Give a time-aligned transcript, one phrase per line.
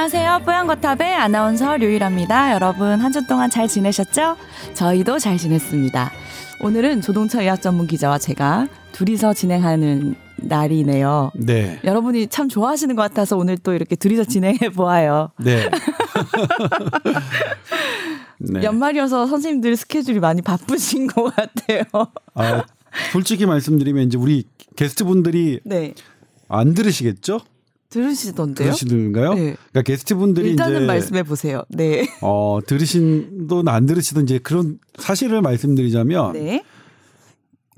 [0.00, 0.42] 안녕하세요.
[0.44, 2.52] 뽀얀거탑의 아나운서 류일합니다.
[2.52, 4.36] 여러분 한 주 동안 잘 지내셨죠?
[4.74, 6.12] 저희도 잘 지냈습니다.
[6.60, 11.32] 오늘은 조동차 의학 전문 기자와 제가 둘이서 진행하는 날이네요.
[11.34, 11.80] 네.
[11.82, 15.30] 여러분이 참 좋아하시는 것 같아서 오늘 또 이렇게 둘이서 진행해 보아요.
[15.42, 15.64] 네.
[18.38, 18.64] 네.
[18.64, 21.84] 연말이어서 선생님들 스케줄이 많이 바쁘신 것 같아요.
[22.34, 22.64] 아,
[23.12, 24.44] 솔직히 말씀드리면 이제 우리
[24.76, 25.94] 게스트분들이 네.
[26.48, 27.40] 안 들으시겠죠?
[27.88, 28.72] 들으시던데요?
[28.72, 29.34] 들으시는가요?
[29.34, 29.40] 네.
[29.70, 31.62] 그러니까 게스트분들이 일단은 이제 말씀해 보세요.
[31.68, 32.06] 네.
[32.22, 36.62] 어, 들으신든 안 들으시든 이제 그런 사실을 말씀드리자면 네.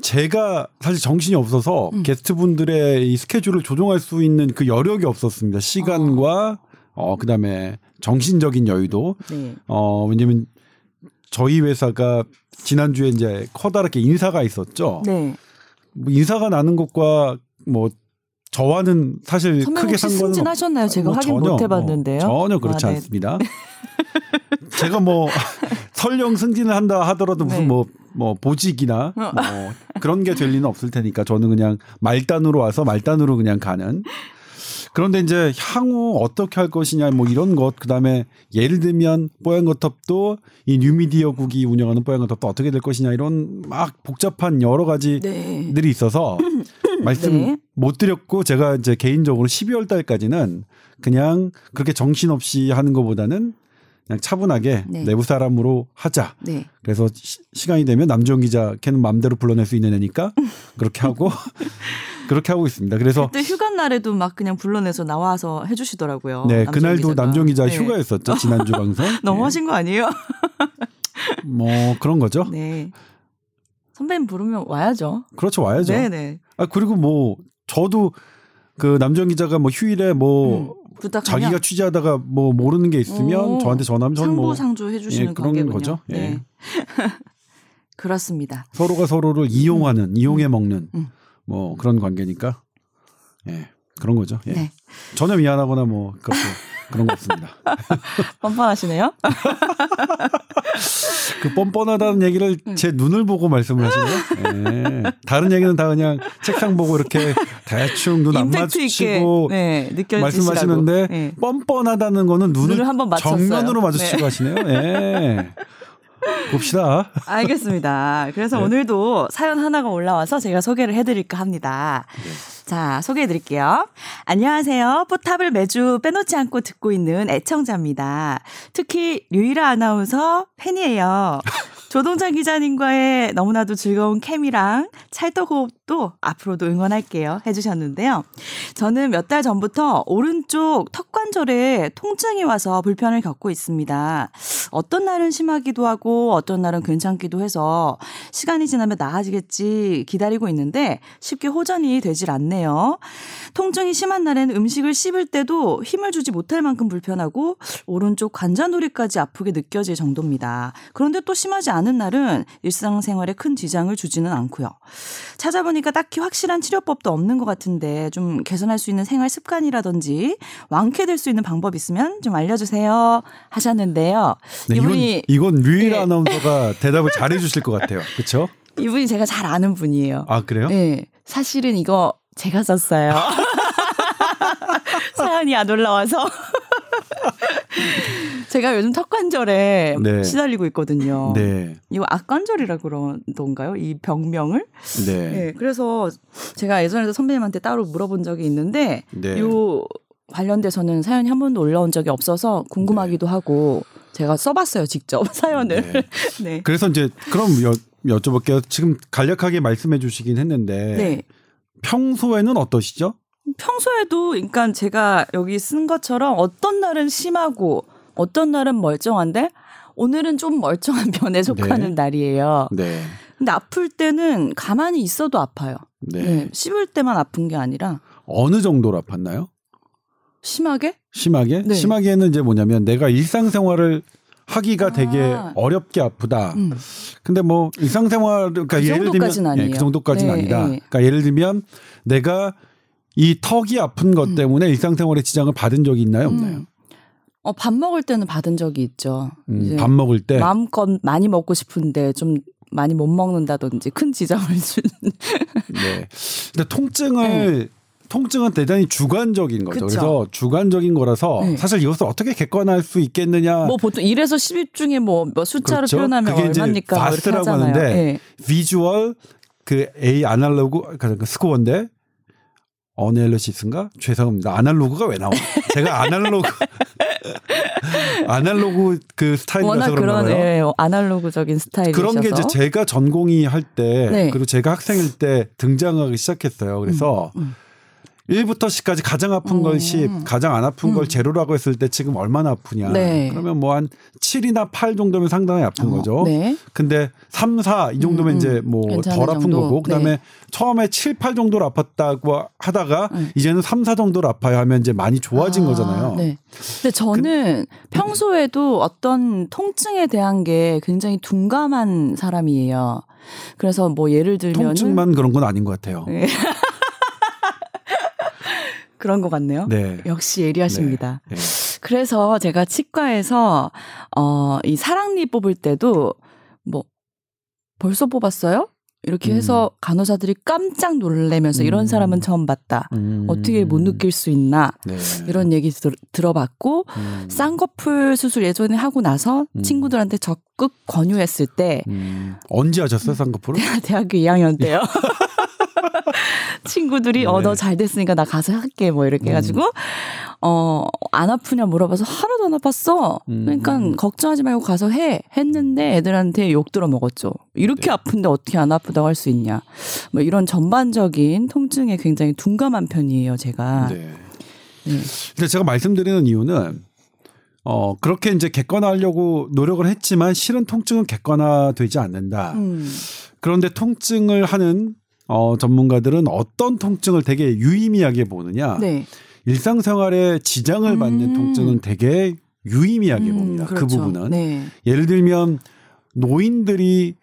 [0.02, 2.02] 제가 사실 정신이 없어서 음.
[2.02, 5.60] 게스트분들의 이 스케줄을 조정할 수 있는 그 여력이 없었습니다.
[5.60, 6.58] 시간과
[6.94, 9.56] 어, 그다음에 정신적인 여유도 네.
[9.66, 10.46] 어, 왜냐면
[11.30, 15.02] 저희 회사가 지난주에 이제 커다랗게 인사가 있었죠.
[15.04, 15.34] 네.
[15.94, 17.90] 뭐 인사가 나는 것과 뭐
[18.50, 20.88] 저와는 사실 크게 상관은 승진하셨나요?
[20.88, 22.18] 제가 뭐 확인 전혀, 못 해봤는데요.
[22.24, 22.94] 어, 전혀 그렇지 아, 네.
[22.96, 23.38] 않습니다.
[24.78, 25.28] 제가 뭐
[25.92, 27.66] 설령 승진을 한다 하더라도 무슨 네.
[27.66, 29.32] 뭐, 뭐 보직이나 뭐
[30.00, 34.02] 그런 게 될 리는 없을 테니까 저는 그냥 말단으로 와서 말단으로 그냥 가는.
[34.94, 38.24] 그런데 이제 향후 어떻게 할 것이냐 뭐 이런 것 그다음에
[38.54, 45.20] 예를 들면 뽀얀거탑도 이 뉴미디어국이 운영하는 뽀얀거탑도 어떻게 될 것이냐 이런 막 복잡한 여러 가지
[45.20, 45.72] 네.
[45.74, 46.38] 들이 있어서
[47.04, 47.56] 말씀 네.
[47.74, 50.64] 못 드렸고 제가 이제 개인적으로 12월 달까지는
[51.00, 53.54] 그냥 그렇게 정신없이 하는 것보다는
[54.06, 55.04] 그냥 차분하게 네.
[55.04, 56.34] 내부 사람으로 하자.
[56.40, 56.66] 네.
[56.82, 60.32] 그래서 시, 간이 되면 남주영 기자 걔는 마음대로 불러낼 수 있는 애니까
[60.78, 61.30] 그렇게 하고
[62.28, 62.96] 그렇게 하고 있습니다.
[62.96, 66.46] 그래서 그때 휴가 날에도 막 그냥 불러내서 나와서 해주시더라고요.
[66.46, 67.14] 네 그날도.
[67.14, 67.76] 남주영 기자 네.
[67.76, 69.04] 휴가였었죠 지난주 방송.
[69.22, 69.44] 너무 네.
[69.44, 70.08] 하신 거 아니에요?
[71.44, 72.44] 뭐 그런 거죠.
[72.50, 72.90] 네.
[73.92, 75.24] 선배님 부르면 와야죠.
[75.36, 75.92] 그렇죠 와야죠.
[75.92, 76.38] 네 네.
[76.58, 77.36] 아 그리고 뭐
[77.66, 78.12] 저도
[78.78, 83.84] 그 남주영 기자가 뭐 휴일에 뭐 음, 자기가 취재하다가 뭐 모르는 게 있으면 오, 저한테
[83.84, 85.72] 전화하면 저는 뭐 상부상조 해주시는 예, 그런 관계군요.
[85.72, 85.98] 거죠.
[86.10, 86.14] 예.
[86.14, 86.44] 네.
[87.96, 88.66] 그렇습니다.
[88.72, 91.06] 서로가 서로를 이용하는 이용해 먹는 음.
[91.44, 92.62] 뭐 그런 관계니까
[93.48, 93.68] 예
[94.00, 94.38] 그런 거죠.
[94.46, 94.52] 예.
[94.52, 94.70] 네.
[95.14, 96.40] 전혀 미안하거나 뭐 그렇게
[96.90, 97.48] 그런 거 없습니다.
[98.40, 99.12] 뻔뻔하시네요.
[101.42, 102.76] 그 뻔뻔하다는 얘기를 음.
[102.76, 105.02] 제 눈을 보고 말씀을 하시네요.
[105.04, 105.12] 예.
[105.26, 109.90] 다른 얘기는 다 그냥 책상 보고 이렇게 대충 눈 안 마주치고 네.
[110.10, 111.32] 말씀하시는데 네.
[111.40, 113.48] 뻔뻔하다는 거는 눈을, 눈을 한번 맞췄어요.
[113.48, 114.24] 정면으로 마주치고 네.
[114.24, 114.54] 하시네요.
[114.68, 115.50] 예.
[116.50, 117.10] 봅시다.
[117.26, 118.28] 알겠습니다.
[118.34, 118.64] 그래서 네.
[118.64, 122.06] 오늘도 사연 하나가 올라와서 제가 소개를 해드릴까 합니다.
[122.68, 122.74] 네.
[122.74, 123.88] 자, 소개해 드릴게요.
[124.26, 125.06] 안녕하세요.
[125.08, 128.40] 포탑을 매주 빼놓지 않고 듣고 있는 애청자입니다.
[128.74, 131.40] 특히 류일아 아나운서 팬이에요.
[131.88, 137.40] 조동찬 기자님과의 너무나도 즐거운 케미랑 찰떡호흡도 앞으로도 응원할게요.
[137.46, 138.24] 해주셨는데요.
[138.74, 144.30] 저는 몇 달 전부터 오른쪽 턱 관절에 통증이 와서 불편을 겪고 있습니다.
[144.70, 147.98] 어떤 날은 심하기도 하고 어떤 날은 괜찮기도 해서
[148.32, 152.98] 시간이 지나면 나아지겠지 기다리고 있는데 쉽게 호전이 되질 않네요.
[153.52, 157.56] 통증이 심한 날엔 음식을 씹을 때도 힘을 주지 못할 만큼 불편하고
[157.86, 160.72] 오른쪽 관자놀이까지 아프게 느껴질 정도입니다.
[160.92, 164.70] 그런데 또 심하지 않은 날은 일상생활에 큰 지장을 주지는 않고요.
[165.36, 170.36] 찾아보니까 딱히 확실한 치료법도 없는 것 같은데 좀 개선할 수 있는 생활 습관이라든지
[170.68, 174.36] 완쾌될 수 있는 방법 있으면 좀 알려주세요 하셨는데요.
[174.68, 175.98] 네, 이건 이분이 이건 류일 네.
[175.98, 178.00] 아나운서가 대답을 잘해 주실 것 같아요.
[178.16, 178.48] 그렇죠?
[178.78, 180.24] 이분이 제가 잘 아는 분이에요.
[180.28, 180.68] 아, 그래요?
[180.68, 183.14] 네, 사실은 이거 제가 썼어요.
[185.16, 186.28] 사연이 안 올라와서.
[188.50, 190.22] 제가 요즘 턱 관절에 네.
[190.22, 191.32] 시달리고 있거든요.
[191.34, 191.76] 네.
[191.90, 193.76] 이거 악관절이라 그러던가요?
[193.76, 194.64] 이 병명을?
[195.06, 195.30] 네.
[195.30, 195.52] 네.
[195.56, 196.10] 그래서
[196.56, 199.38] 제가 예전에도 선배님한테 따로 물어본 적이 있는데 네.
[199.40, 199.84] 요
[200.32, 205.92] 관련돼서는 사연이 한 번도 올라온 적이 없어서 궁금하기도 하고 제가 써봤어요 직접 사연을.
[205.92, 206.02] 네.
[206.42, 206.60] 네.
[206.62, 207.72] 그래서 이제 그럼 여,
[208.06, 208.62] 여쭤볼게요.
[208.68, 211.22] 지금 간략하게 말씀해 주시긴 했는데 네.
[211.82, 213.14] 평소에는 어떠시죠?
[213.56, 217.84] 평소에도 그러니까 제가 여기 쓴 것처럼 어떤 날은 심하고
[218.18, 219.50] 어떤 날은 멀쩡한데
[219.94, 221.94] 오늘은 좀 멀쩡한 편에 속하는 네.
[221.94, 222.68] 날이에요.
[222.72, 223.00] 네.
[223.38, 225.76] 근데 아플 때는 가만히 있어도 아파요.
[226.00, 226.22] 네.
[226.22, 226.48] 네.
[226.52, 229.48] 씹을 때만 아픈 게 아니라 어느 정도로 아팠나요?
[230.42, 230.96] 심하게?
[231.12, 231.62] 심하게?
[231.62, 231.74] 네.
[231.74, 234.02] 심하게는 이제 뭐냐면 내가 일상생활을
[234.46, 235.52] 하기가 되게 아.
[235.54, 236.54] 어렵게 아프다.
[236.54, 236.72] 음.
[237.22, 239.70] 근데 뭐 일상생활 그러니까 그 예를 들면 예.
[239.70, 240.58] 그 정도까지는 네, 아니다.
[240.62, 240.80] 네.
[240.88, 241.62] 그러니까 예를 들면
[242.04, 242.54] 내가
[243.14, 244.34] 이 턱이 아픈 것 음.
[244.36, 246.56] 때문에 일상생활에 지장을 받은 적이 있나요, 없나요?
[246.58, 246.66] 음.
[247.48, 249.30] 어, 밥 먹을 때는 받은 적이 있죠.
[249.48, 252.36] 음, 이제 밥 먹을 때 마음껏 많이 먹고 싶은데 좀
[252.70, 254.90] 많이 못 먹는다든지 큰 지장을 주는.
[255.72, 256.08] 네.
[256.54, 257.70] 근데 통증을
[258.10, 259.86] 통증은 대단히 주관적인 거죠.
[259.86, 259.86] 그쵸.
[259.86, 261.56] 그래서 주관적인 거라서 네.
[261.56, 263.64] 사실 이것을 어떻게 객관화할 수 있겠느냐.
[263.64, 265.96] 뭐 보통 1에서 10 중에 뭐, 뭐 숫자로 그렇죠.
[265.96, 267.74] 표현하면 그게 이제 얼마니까 뭐 이렇게 바스라고 하잖아요.
[267.74, 268.18] 하는데 예.
[268.46, 269.14] 비주얼
[269.64, 271.88] 그 A 아날로그 그 스코어인데
[272.98, 273.90] 어넬러시스인가?
[274.00, 274.58] 죄송합니다.
[274.58, 275.30] 아날로그가 왜 나와?
[275.72, 276.48] 제가 아날로그
[278.26, 280.36] 아날로그 그 스타일이라서 워낙 그런가 그런 봐요.
[280.36, 284.30] 예, 아날로그적인 스타일이셔서 그런 게 이제 제가 전공의 할때 네.
[284.30, 286.80] 그리고 제가 학생일 때 등장하기 시작했어요.
[286.80, 287.54] 그래서 음.
[288.28, 289.62] 1부터 10까지 가장 아픈 음.
[289.62, 291.08] 걸 10, 가장 안 아픈 걸 음.
[291.08, 292.90] 제로라고 했을 때 지금 얼마나 아프냐.
[292.90, 293.28] 네.
[293.30, 293.88] 그러면 뭐 한
[294.20, 296.24] 7이나 8 정도면 상당히 아픈 어, 거죠.
[296.26, 296.56] 네.
[296.72, 298.36] 근데 3, 4 이 정도면 음, 음.
[298.36, 299.62] 이제 뭐 덜 아픈 정도.
[299.62, 300.20] 거고 그다음에 네.
[300.50, 303.30] 처음에 7, 8 정도로 아팠다고 하다가 음.
[303.34, 306.14] 이제는 3, 4 정도로 아파요 하면 이제 많이 좋아진 아, 거잖아요.
[306.16, 306.36] 네.
[306.82, 313.00] 근데 저는 평소에도 어떤 통증에 대한 게 굉장히 둔감한 사람이에요.
[313.58, 316.04] 그래서 뭐 예를 들면 통증만 그런 건 아닌 것 같아요.
[318.98, 319.02] 네.
[319.02, 319.66] 그런 것 같네요.
[319.68, 319.98] 네.
[320.06, 321.20] 역시 예리하십니다.
[321.30, 321.36] 네.
[321.80, 323.70] 그래서 제가 치과에서
[324.16, 326.14] 어, 이 사랑니 뽑을 때도
[326.64, 326.84] 뭐
[327.78, 328.68] 벌써 뽑았어요?
[329.04, 329.36] 이렇게 음.
[329.36, 331.86] 해서 간호사들이 깜짝 놀래면서 이런 음.
[331.86, 332.88] 사람은 처음 봤다.
[332.92, 333.26] 음.
[333.28, 334.96] 어떻게 못 느낄 수 있나 네.
[335.28, 337.26] 이런 얘기 들, 들어봤고 음.
[337.30, 339.62] 쌍꺼풀 수술 예전에 하고 나서 음.
[339.62, 342.34] 친구들한테 적극 권유했을 때 음.
[342.50, 343.60] 언제 하셨어요 쌍꺼풀을?
[343.82, 344.80] 대학교 2학년 때요.
[346.68, 347.26] 친구들이 네.
[347.26, 349.28] 어너 잘 됐으니까 나 가서 할게 뭐 이렇게 음.
[349.30, 349.62] 해가지고
[350.40, 353.20] 어안 아프냐 물어봐서 하나도 안 아팠어.
[353.28, 353.44] 음.
[353.44, 357.32] 그러니까 걱정하지 말고 가서 해 했는데 애들한테 욕 들어 먹었죠.
[357.54, 357.90] 이렇게 네.
[357.90, 359.62] 아픈데 어떻게 안 아프다고 할 수 있냐.
[360.12, 363.88] 뭐 이런 전반적인 통증에 굉장히 둔감한 편이에요 제가.
[363.88, 363.96] 네.
[364.84, 364.92] 네.
[365.34, 366.84] 근데 제가 말씀드리는 이유는
[367.64, 372.52] 어 그렇게 이제 객관화하려고 노력을 했지만 실은 통증은 객관화되지 않는다.
[372.52, 372.88] 음.
[373.40, 374.94] 그런데 통증을 하는
[375.28, 378.78] 어 전문가들은 어떤 통증을 되게 유의미하게 보느냐.
[378.78, 379.06] 네.
[379.44, 381.34] 일상생활에 지장을 받는 음.
[381.34, 382.34] 통증은 되게
[382.66, 383.66] 유의미하게 음, 봅니다.
[383.66, 383.98] 그 그렇죠.
[383.98, 384.30] 부분은.
[384.30, 384.64] 네.
[384.86, 385.58] 예를 들면
[386.14, 387.14] 노인들이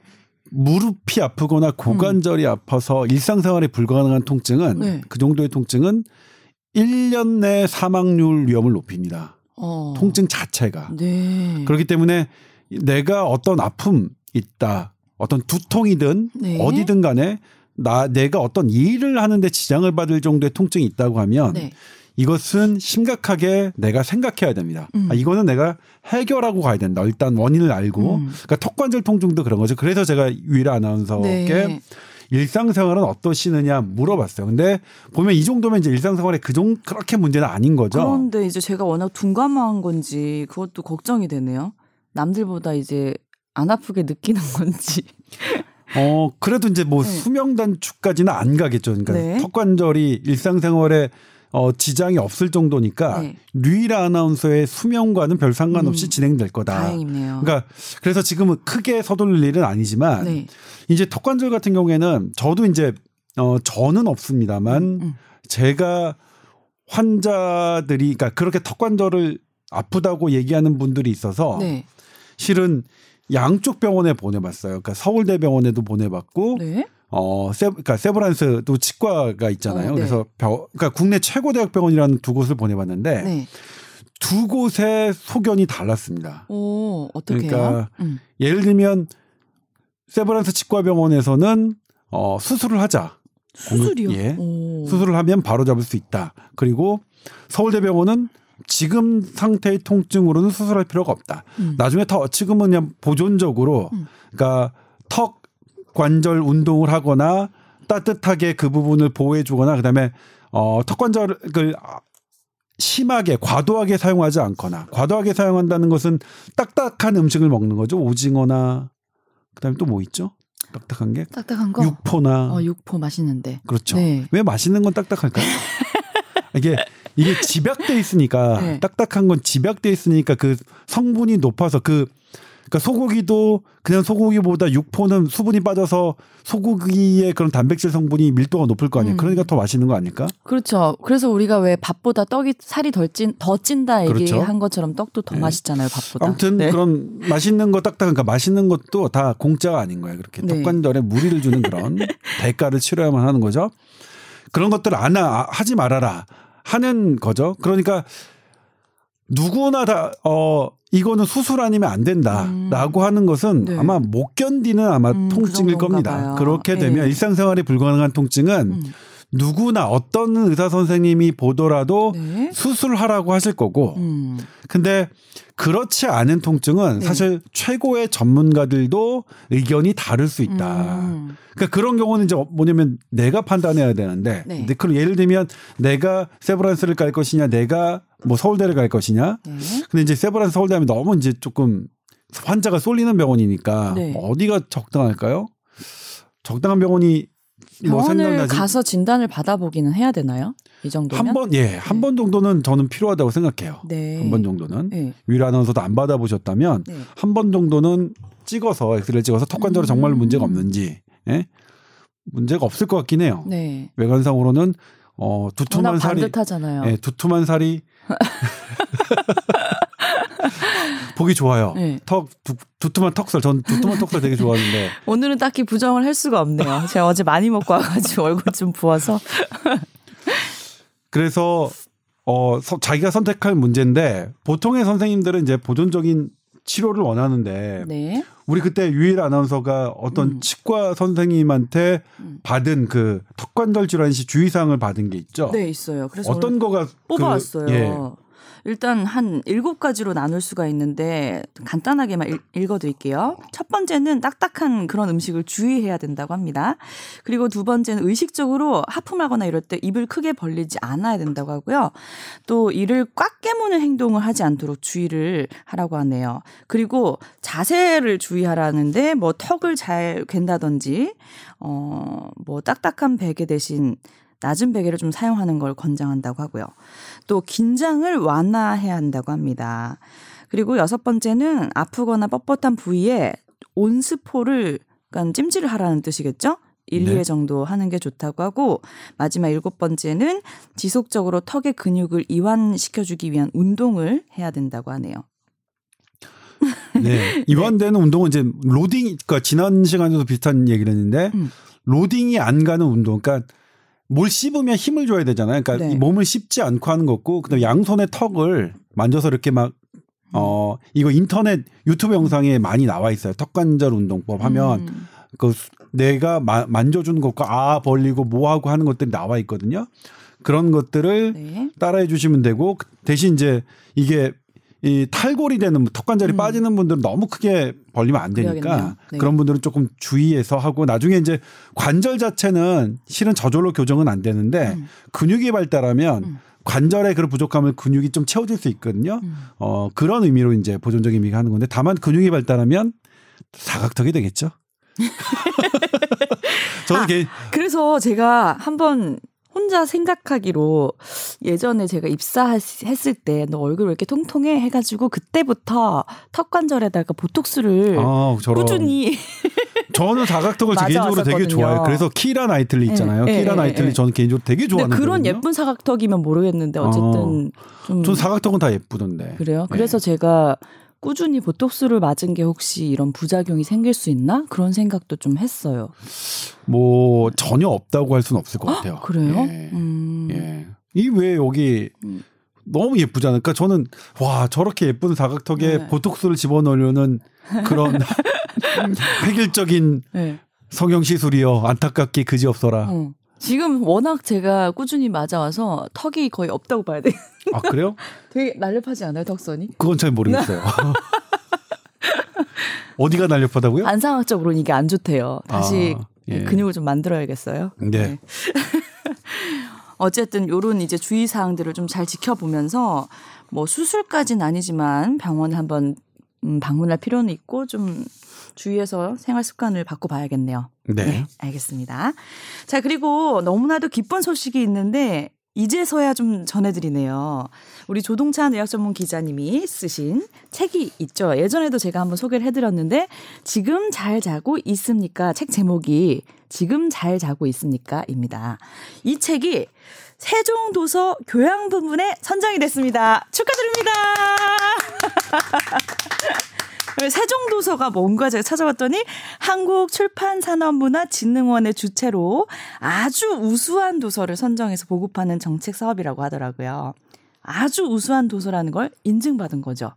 [0.51, 5.01] 무릎이 아프거나 고관절이 아파서 일상생활에 불가능한 통증은 네.
[5.09, 6.03] 그 정도의 통증은
[6.75, 9.37] 1년 내 사망률 위험을 높입니다.
[9.57, 9.93] 어.
[9.97, 10.91] 통증 자체가.
[10.97, 11.63] 네.
[11.65, 12.27] 그렇기 때문에
[12.69, 14.93] 내가 어떤 아픔 있다.
[15.17, 16.59] 어떤 두통이든 네.
[16.59, 17.39] 어디든 간에
[17.75, 21.71] 나 내가 어떤 일을 하는데 지장을 받을 정도의 통증이 있다고 하면 네.
[22.17, 24.87] 이것은 심각하게 내가 생각해야 됩니다.
[24.95, 25.09] 음.
[25.11, 27.03] 아, 이거는 내가 해결하고 가야 된다.
[27.03, 28.15] 일단 원인을 알고.
[28.15, 28.27] 음.
[28.27, 29.75] 그러니까 턱관절 통증도 그런 거죠.
[29.75, 31.81] 그래서 제가 유일한 아나운서께 네.
[32.31, 34.47] 일상생활은 어떠시느냐 물어봤어요.
[34.47, 34.79] 근데
[35.13, 37.99] 보면 이 정도면 이제 일상생활에 그 정도 그렇게 문제는 아닌 거죠.
[37.99, 41.73] 그런데 이제 제가 워낙 둔감한 건지 그것도 걱정이 되네요.
[42.13, 43.13] 남들보다 이제
[43.53, 45.03] 안 아프게 느끼는 건지.
[45.97, 47.09] 어, 그래도 이제 뭐 네.
[47.09, 48.91] 수명 단축까지는 안 가겠죠.
[48.91, 49.37] 그러니까 네.
[49.39, 51.09] 턱 관절이 일상생활에
[51.51, 53.37] 어, 지장이 없을 정도니까 네.
[53.53, 56.09] 류일아 아나운서의 수명과는 별 상관없이 음.
[56.09, 56.81] 진행될 거다.
[56.81, 57.39] 다행이네요.
[57.41, 57.65] 그러니까
[58.01, 60.47] 그래서 지금은 크게 서둘릴 일은 아니지만 네.
[60.89, 62.93] 이제 턱관절 같은 경우에는 저도 이제
[63.37, 65.13] 어 저는 없습니다만 음.
[65.47, 66.15] 제가
[66.87, 69.39] 환자들이 그러니까 그렇게 턱관절을
[69.71, 71.85] 아프다고 얘기하는 분들이 있어서 네.
[72.37, 72.83] 실은
[73.33, 74.81] 양쪽 병원에 보내봤어요.
[74.81, 76.85] 그러니까 서울대병원에도 보내봤고 네.
[77.09, 79.87] 어, 세, 그러니까 세브란스도 치과가 있잖아요.
[79.87, 79.95] 어, 네.
[79.95, 83.47] 그래서 병, 그러니까 국내 최고 대학병원이라는 두 곳을 보내봤는데 네.
[84.19, 86.45] 두 곳의 소견이 달랐습니다.
[86.49, 87.47] 오, 어떻게요?
[87.47, 88.19] 그러니까 음.
[88.39, 89.07] 예를 들면
[90.07, 91.75] 세브란스 치과병원에서는
[92.11, 93.17] 어, 수술을 하자.
[93.55, 94.11] 수술이요?
[94.11, 94.35] 예.
[94.37, 94.85] 오.
[94.87, 96.33] 수술을 하면 바로 잡을 수 있다.
[96.55, 96.99] 그리고
[97.49, 98.29] 서울대병원은
[98.67, 101.43] 지금 상태의 통증으로는 수술할 필요가 없다.
[101.59, 101.75] 음.
[101.77, 104.07] 나중에 더 지금은 그냥 보존적으로 음.
[104.31, 104.71] 그러니까
[105.09, 105.41] 턱
[105.93, 107.49] 관절 운동을 하거나
[107.87, 110.11] 따뜻하게 그 부분을 보호해 주거나 그다음에
[110.51, 111.37] 어 턱 관절을
[112.77, 116.19] 심하게 과도하게 사용하지 않거나 과도하게 사용한다는 것은
[116.55, 117.97] 딱딱한 음식을 먹는 거죠.
[117.99, 118.89] 오징어나
[119.55, 120.31] 그다음에 또 뭐 있죠?
[120.73, 121.83] 딱딱한 게 딱딱한 거?
[121.83, 123.61] 육포나 어, 육포 맛있는데.
[123.65, 123.95] 그렇죠.
[123.97, 124.27] 네.
[124.31, 125.45] 왜 맛있는 건 딱딱할까요?
[126.55, 126.75] 이게
[127.15, 128.79] 이게 집약돼 있으니까 네.
[128.79, 130.55] 딱딱한 건 집약돼 있으니까 그
[130.87, 132.05] 성분이 높아서 그
[132.65, 139.15] 그러니까 소고기도 그냥 소고기보다 육포는 수분이 빠져서 소고기의 그런 단백질 성분이 밀도가 높을 거 아니에요.
[139.15, 139.17] 음.
[139.17, 140.27] 그러니까 더 맛있는 거 아닐까?
[140.43, 140.97] 그렇죠.
[141.03, 144.21] 그래서 우리가 왜 밥보다 떡이 살이 덜 찐, 더 찐다 그렇죠.
[144.21, 145.41] 얘기한 것처럼 떡도 더 네.
[145.41, 146.25] 맛있잖아요, 밥보다.
[146.25, 146.71] 아무튼 네.
[146.71, 150.17] 그런 맛있는 거 딱딱한 그러니까 맛있는 것도 다 공짜가 아닌 거예요.
[150.17, 150.55] 그렇게 네.
[150.55, 151.99] 턱관절에 무리를 주는 그런
[152.41, 153.69] 대가를 치러야만 하는 거죠.
[154.51, 156.25] 그런 것들 안 하, 하지 말아라
[156.65, 157.55] 하는 거죠.
[157.61, 158.03] 그러니까
[159.29, 163.77] 누구나 다 어 이거는 수술 아니면 안 된다라고 하는 것은 네.
[163.77, 166.11] 아마 못 견디는 아마 음, 통증일 겁니다.
[166.15, 166.35] 봐요.
[166.37, 166.77] 그렇게 예.
[166.77, 168.83] 되면 일상생활에 불가능한 통증은 음.
[169.31, 172.51] 누구나 어떤 의사 선생님이 보더라도 네.
[172.53, 174.37] 수술하라고 하실 거고 음.
[174.67, 175.09] 근데
[175.55, 177.05] 그렇지 않은 통증은 네.
[177.05, 180.99] 사실 최고의 전문가들도 의견이 다를 수 있다.
[180.99, 181.35] 음.
[181.55, 184.57] 그러니까 그런 경우는 이제 뭐냐면 내가 판단해야 되는데 네.
[184.57, 189.57] 근데 그럼 예를 들면 내가 세브란스를 갈 것이냐 내가 뭐 서울대를 갈 것이냐 네.
[189.89, 191.87] 근데 이제 세브란스 서울대 하면 너무 이제 조금
[192.33, 194.13] 환자가 쏠리는 병원이니까 네.
[194.17, 195.47] 어디가 적당할까요?
[196.43, 197.27] 적당한 병원이
[197.83, 200.55] 뭐 병원을 가서 진단을 받아보기는 해야 되나요?
[200.83, 201.27] 이 정도면?
[201.27, 203.81] 한번 예 한 번 정도는 저는 필요하다고 생각해요.
[203.87, 204.17] 네.
[204.19, 205.13] 한 번 정도는 네.
[205.27, 206.95] 위로 아나운서도 안 받아보셨다면 네.
[207.15, 208.13] 한번 정도는
[208.45, 209.87] 찍어서 엑스레이 찍어서 턱관절에 음.
[209.87, 211.47] 정말 문제가 없는지 예?
[212.25, 213.43] 문제가 없을 것 같긴 해요.
[213.47, 213.89] 네.
[213.97, 214.73] 외관상으로는
[215.17, 216.83] 어 두툼한 살이 반듯하잖아요.
[216.91, 217.81] 예, 두툼한 살이
[221.15, 221.73] 보기 좋아요.
[221.75, 221.99] 네.
[222.05, 226.85] 턱 두, 두툼한 턱살 전 두툼한 턱살 되게 좋아하는데 오늘은 딱히 부정을 할 수가 없네요.
[226.89, 229.19] 제가 어제 많이 먹고 와가지고 얼굴 좀 부어서.
[231.09, 231.69] 그래서
[232.25, 236.29] 어 서- 자기가 선택할 문제인데 보통의 선생님들은 이제 보존적인
[236.65, 238.23] 치료를 원하는데 네.
[238.47, 240.39] 우리 그때 유일 아나운서가 어떤 음.
[240.41, 242.39] 치과 선생님한테 음.
[242.41, 245.51] 받은 그 턱관절 질환 시 주의사항을 받은 게 있죠.
[245.53, 246.07] 네, 있어요.
[246.07, 247.65] 그래서 어떤 거가 뽑아왔어요.
[247.67, 247.91] 그, 예.
[248.65, 253.37] 일단 한 일곱 가지로 나눌 수가 있는데 간단하게만 읽, 읽어드릴게요.
[253.51, 256.75] 첫 번째는 딱딱한 그런 음식을 주의해야 된다고 합니다.
[257.23, 261.91] 그리고 두 번째는 의식적으로 하품하거나 이럴 때 입을 크게 벌리지 않아야 된다고 하고요.
[262.47, 266.41] 또 이를 꽉 깨무는 행동을 하지 않도록 주의를 하라고 하네요.
[266.67, 271.13] 그리고 자세를 주의하라는데 뭐 턱을 잘 괸다든지
[271.59, 273.97] 어 뭐 딱딱한 베개 대신
[274.41, 276.65] 낮은 베개를 좀 사용하는 걸 권장한다고 하고요.
[277.27, 279.97] 또 긴장을 완화해야 한다고 합니다.
[280.49, 283.33] 그리고 여섯 번째는 아프거나 뻣뻣한 부위에
[283.75, 286.57] 온스포를 그러니까 찜질을 하라는 뜻이겠죠?
[286.87, 287.15] 1, 네.
[287.15, 288.81] 2회 정도 하는 게 좋다고 하고
[289.17, 290.41] 마지막 일곱 번째는
[290.75, 295.15] 지속적으로 턱의 근육을 이완시켜 주기 위한 운동을 해야 된다고 하네요.
[297.01, 297.43] 네.
[297.47, 301.49] 이완되는 운동은 이제 로딩, 그러니까 지난 시간에도 비슷한 얘기를 했는데 음.
[301.85, 303.19] 로딩이 안 가는 운동.
[303.19, 303.47] 그러니까
[304.07, 305.61] 뭘 씹으면 힘을 줘야 되잖아요.
[305.63, 305.93] 그러니까 네.
[305.93, 309.73] 이 몸을 씹지 않고 하는 거고, 그다음 에 양손의 턱을 만져서 이렇게 막
[310.33, 313.33] 어, 이거 인터넷 유튜브 영상에 많이 나와 있어요.
[313.33, 315.07] 턱관절 운동법 하면 음.
[315.37, 319.87] 그 수- 내가 마- 만져주는 것과 아 벌리고 뭐 하고 하는 것들이 나와 있거든요.
[320.43, 321.69] 그런 것들을 네.
[321.79, 323.63] 따라해 주시면 되고 그 대신 이제
[323.95, 324.33] 이게
[324.85, 326.37] 이 탈골이 되는 턱관절이 음.
[326.37, 328.95] 빠지는 분들은 너무 크게 벌리면 안 되니까.
[329.11, 329.17] 네.
[329.17, 331.39] 그런 분들은 조금 주의해서 하고 나중에 이제
[331.73, 334.87] 관절 자체는 실은 저절로 교정은 안 되는데 음.
[335.11, 336.37] 근육이 발달하면 음.
[336.65, 339.19] 관절의 그런 부족함을 근육이 좀 채워줄 수 있거든요.
[339.23, 339.35] 음.
[339.57, 342.93] 어 그런 의미로 이제 보존적인 의미가 하는 건데 다만 근육이 발달하면
[343.53, 344.51] 사각턱이 되겠죠.
[346.87, 349.19] 저는 아, 개인 그래서 제가 한번
[349.55, 350.91] 혼자 생각하기로
[351.43, 358.35] 예전에 제가 입사했을 때 너 얼굴 왜 이렇게 통통해 해가지고 그때부터 턱 관절에다가 보톡스를 아,
[358.53, 359.17] 꾸준히
[359.93, 361.47] 저는 사각턱을 개인적으로 되게 왔었거든요.
[361.47, 361.83] 좋아해요.
[361.83, 363.25] 그래서 키라 나이틀리 있잖아요.
[363.27, 363.93] 예, 키라 예, 나이틀리 예.
[363.93, 365.25] 저는 개인적으로 되게 좋아하는 그런.
[365.25, 367.51] 예쁜 사각턱이면 모르겠는데 어쨌든
[367.87, 369.35] 좀전 사각턱은 다 예쁘던데.
[369.37, 369.61] 그래요.
[369.61, 369.67] 네.
[369.71, 370.57] 그래서 제가
[371.05, 375.89] 꾸준히 보톡스를 맞은 게 혹시 이런 부작용이 생길 수 있나 그런 생각도 좀 했어요.
[376.65, 378.99] 뭐 전혀 없다고 할 수는 없을 것 같아요.
[379.01, 379.35] 그래요?
[379.47, 379.69] 예.
[379.71, 380.27] 음.
[380.31, 380.67] 예.
[380.95, 382.23] 이 왜 여기 음.
[382.63, 383.41] 너무 예쁘잖아요.
[383.41, 383.85] 그러니까 저는
[384.19, 385.87] 와 저렇게 예쁜 사각턱에 네.
[385.87, 387.19] 보톡스를 집어넣으려는
[387.65, 387.99] 그런
[389.27, 390.39] 획일적인 네.
[390.71, 391.59] 성형 시술이요.
[391.65, 392.87] 안타깝게 그지 없어라.
[392.89, 393.11] 어.
[393.37, 397.11] 지금 워낙 제가 꾸준히 맞아와서 턱이 거의 없다고 봐야 돼.
[397.53, 397.95] 아 그래요?
[398.31, 399.69] 되게 날렵하지 않아요, 턱선이?
[399.77, 400.61] 그건 잘 모르겠어요.
[402.97, 403.85] 어디가 날렵하다고요?
[403.85, 405.41] 안상학적으로는 이게 안 좋대요.
[405.47, 406.43] 다시 아, 예.
[406.43, 407.71] 근육을 좀 만들어야겠어요.
[407.77, 408.17] 네.
[409.97, 413.07] 어쨌든 요런 이제 주의 사항들을 좀 잘 지켜보면서
[413.51, 415.95] 뭐 수술까지는 아니지만 병원에 한번
[416.43, 418.03] 음, 방문할 필요는 있고 좀
[418.55, 420.69] 주의해서 생활 습관을 바꿔봐야겠네요.
[420.87, 421.25] 네.
[421.37, 422.13] 알겠습니다.
[422.65, 427.47] 자, 그리고 너무나도 기쁜 소식이 있는데 이제서야 좀 전해드리네요.
[427.87, 431.37] 우리 조동찬 의학 전문 기자님이 쓰신 책이 있죠.
[431.37, 433.07] 예전에도 제가 한번 소개를 해드렸는데
[433.45, 435.31] 지금 잘 자고 있습니까?
[435.31, 438.57] 책 제목이 지금 잘 자고 있습니까?입니다.
[439.03, 439.67] 이 책이
[440.17, 443.25] 세종도서 교양 부문에 선정이 됐습니다.
[443.31, 443.91] 축하드립니다.
[446.97, 449.03] 세종도서가 뭔가 제가 찾아봤더니
[449.39, 452.47] 한국출판산업문화진흥원의 주체로
[452.79, 456.93] 아주 우수한 도서를 선정해서 보급하는 정책 사업이라고 하더라고요.
[457.41, 459.93] 아주 우수한 도서라는 걸 인증받은 거죠.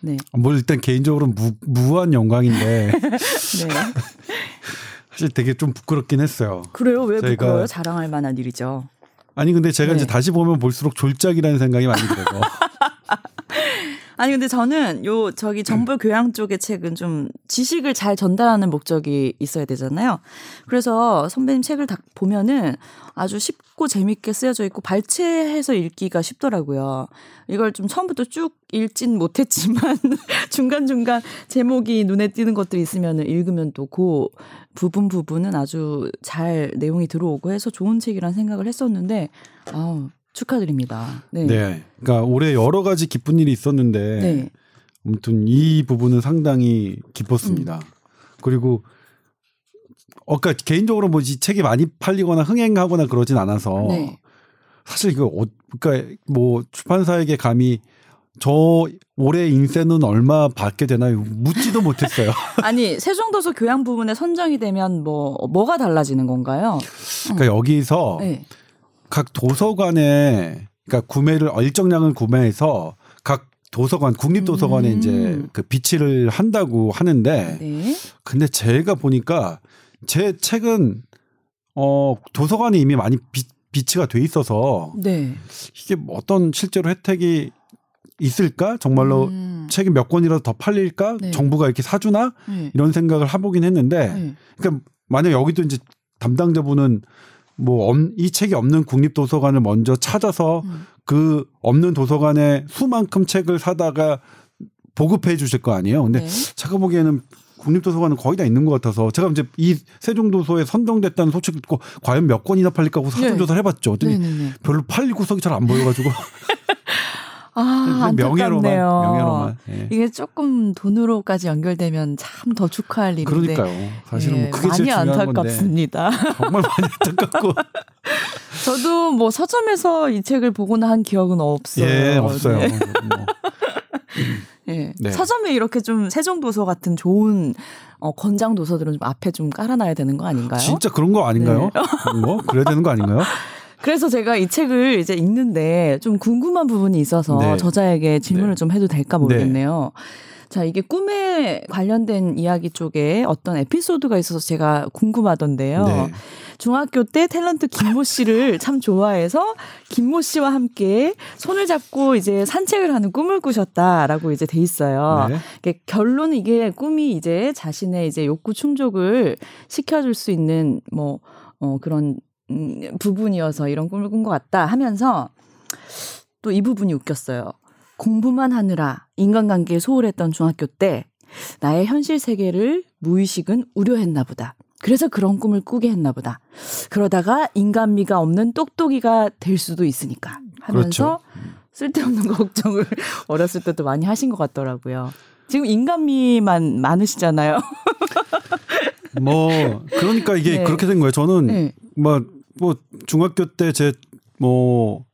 [0.00, 0.16] 네.
[0.32, 2.98] 뭐 일단 개인적으로 무, 무한 영광인데 네.
[5.10, 6.62] 사실 되게 좀 부끄럽긴 했어요.
[6.72, 7.02] 그래요?
[7.04, 7.66] 왜 저희가- 부끄러워요?
[7.66, 8.88] 자랑할 만한 일이죠.
[9.34, 9.96] 아니 근데 제가 네.
[9.98, 12.40] 이제 다시 보면 볼수록 졸작이라는 생각이 많이 들어서
[14.16, 19.64] 아니 근데 저는 요 저기 정보 교양 쪽의 책은 좀 지식을 잘 전달하는 목적이 있어야
[19.64, 20.20] 되잖아요.
[20.66, 22.76] 그래서 선배님 책을 다 보면은
[23.14, 27.08] 아주 쉽고 재밌게 쓰여져 있고 발췌해서 읽기가 쉽더라고요.
[27.48, 29.96] 이걸 좀 처음부터 쭉 읽진 못했지만
[30.50, 34.28] 중간 중간 제목이 눈에 띄는 것들이 있으면 읽으면 또 그
[34.76, 39.30] 부분 부분은 아주 잘 내용이 들어오고 해서 좋은 책이란 생각을 했었는데
[39.72, 41.24] 아우 축하드립니다.
[41.30, 41.44] 네.
[41.46, 41.82] 네.
[42.00, 44.50] 그러니까 올해 여러 가지 기쁜 일이 있었는데 네.
[45.04, 47.76] 아무튼 이 부분은 상당히 기뻤습니다.
[47.76, 47.80] 음.
[48.42, 48.84] 그리고
[50.26, 54.18] 어, 그러니까 개인적으로 뭐 이 책이 많이 팔리거나 흥행하거나 그러진 않아서 네.
[54.84, 55.46] 사실 그 어,
[55.80, 57.80] 그러니까 뭐 출판사에게 감히
[58.38, 58.84] 저
[59.16, 61.24] 올해 인쇄는 얼마 받게 되나요?
[61.26, 62.30] 묻지도 못했어요.
[62.62, 66.78] 아니 세종도서 교양 부분에 선정이 되면 뭐 뭐가 달라지는 건가요?
[67.24, 68.44] 그러니까 여기서 네.
[69.10, 74.98] 각 도서관에 그러니까 구매를 일정량을 구매해서 각 도서관 국립도서관에 음.
[74.98, 77.96] 이제 그 비치를 한다고 하는데 네.
[78.24, 79.60] 근데 제가 보니까
[80.06, 81.02] 제 책은
[81.74, 85.34] 어 도서관에 이미 많이 비, 비치가 돼 있어서 네.
[85.74, 87.50] 이게 뭐 어떤 실제로 혜택이
[88.18, 89.66] 있을까 정말로 음.
[89.70, 91.30] 책이 몇 권이라도 더 팔릴까 네.
[91.30, 92.70] 정부가 이렇게 사주나 네.
[92.72, 94.34] 이런 생각을 해보긴 했는데 네.
[94.56, 95.76] 그러니까 만약 여기도 이제
[96.18, 97.02] 담당자분은
[97.56, 100.86] 뭐 이 책이 없는 국립도서관을 먼저 찾아서 음.
[101.04, 104.20] 그 없는 도서관에 수만큼 책을 사다가
[104.94, 106.02] 보급해 주실 거 아니에요.
[106.04, 106.28] 근데 네.
[106.56, 107.20] 제가 보기에는
[107.58, 112.44] 국립도서관은 거의 다 있는 것 같아서 제가 이제 이 세종도서에 선정됐다는 소식을 듣고 과연 몇
[112.44, 113.92] 권이나 팔릴까 하고 사전조사를 해봤죠.
[113.96, 114.52] 그랬더니 네네네.
[114.62, 116.10] 별로 팔릴 구석이 잘 안 보여가지고
[117.58, 118.62] 아 명예로만.
[118.62, 119.56] 명예로만.
[119.70, 119.88] 예.
[119.90, 123.54] 이게 조금 돈으로까지 연결되면 참 더 축하할 일인데.
[123.54, 123.88] 그러니까요.
[124.08, 126.10] 사실은 예, 뭐 그게 많이 중요한 건데 안타깝습니다.
[126.38, 127.52] 정말 많이 안타깝고
[128.64, 131.86] 저도 뭐 서점에서 이 책을 보거나 한 기억은 없어요.
[131.86, 132.58] 예 없어요.
[132.58, 132.68] 네.
[132.68, 132.78] 뭐.
[134.68, 134.92] 예.
[134.98, 135.10] 네.
[135.10, 137.54] 서점에 이렇게 좀 세종도서 같은 좋은
[137.98, 140.60] 어, 권장 도서들은 좀 앞에 좀 깔아놔야 되는 거 아닌가요?
[140.60, 141.70] 진짜 그런 거 아닌가요?
[141.74, 141.80] 네.
[142.04, 143.22] 그런 거 그래야 되는 거 아닌가요?
[143.86, 147.56] 그래서 제가 이 책을 이제 읽는데 좀 궁금한 부분이 있어서 네.
[147.56, 148.54] 저자에게 질문을 네.
[148.56, 149.92] 좀 해도 될까 모르겠네요.
[150.48, 155.84] 자, 이게 꿈에 관련된 이야기 쪽에 어떤 에피소드가 있어서 제가 궁금하던데요.
[155.84, 156.10] 네.
[156.58, 159.54] 중학교 때 탤런트 김모 씨를 참 좋아해서
[159.90, 165.28] 김모 씨와 함께 손을 잡고 이제 산책을 하는 꿈을 꾸셨다라고 이제 돼 있어요.
[165.62, 165.80] 네.
[165.86, 169.36] 결론은 이게 꿈이 이제 자신의 이제 욕구 충족을
[169.68, 171.20] 시켜줄 수 있는 뭐,
[171.60, 172.16] 어, 그런, 음,
[172.98, 175.30] 부분이어서 이런 꿈을 꾼 것 같다 하면서
[176.42, 177.50] 또 이 부분이 웃겼어요.
[177.96, 181.06] 공부만 하느라 인간관계에 소홀했던 중학교 때
[181.60, 184.54] 나의 현실 세계를 무의식은 우려했나 보다.
[184.80, 186.38] 그래서 그런 꿈을 꾸게 했나 보다.
[186.90, 191.18] 그러다가 인간미가 없는 똑똑이가 될 수도 있으니까 하면서 그렇죠.
[191.72, 192.84] 쓸데없는 걱정을
[193.26, 195.12] 어렸을 때도 많이 하신 것 같더라고요.
[195.48, 197.58] 지금 인간미만 많으시잖아요.
[199.20, 200.64] 뭐 그러니까 이게 네.
[200.64, 201.10] 그렇게 된 거예요.
[201.10, 201.72] 저는 네.
[201.96, 202.20] 뭐,
[202.58, 203.92] 뭐 중학교 때 제
[204.38, 205.04] 뭐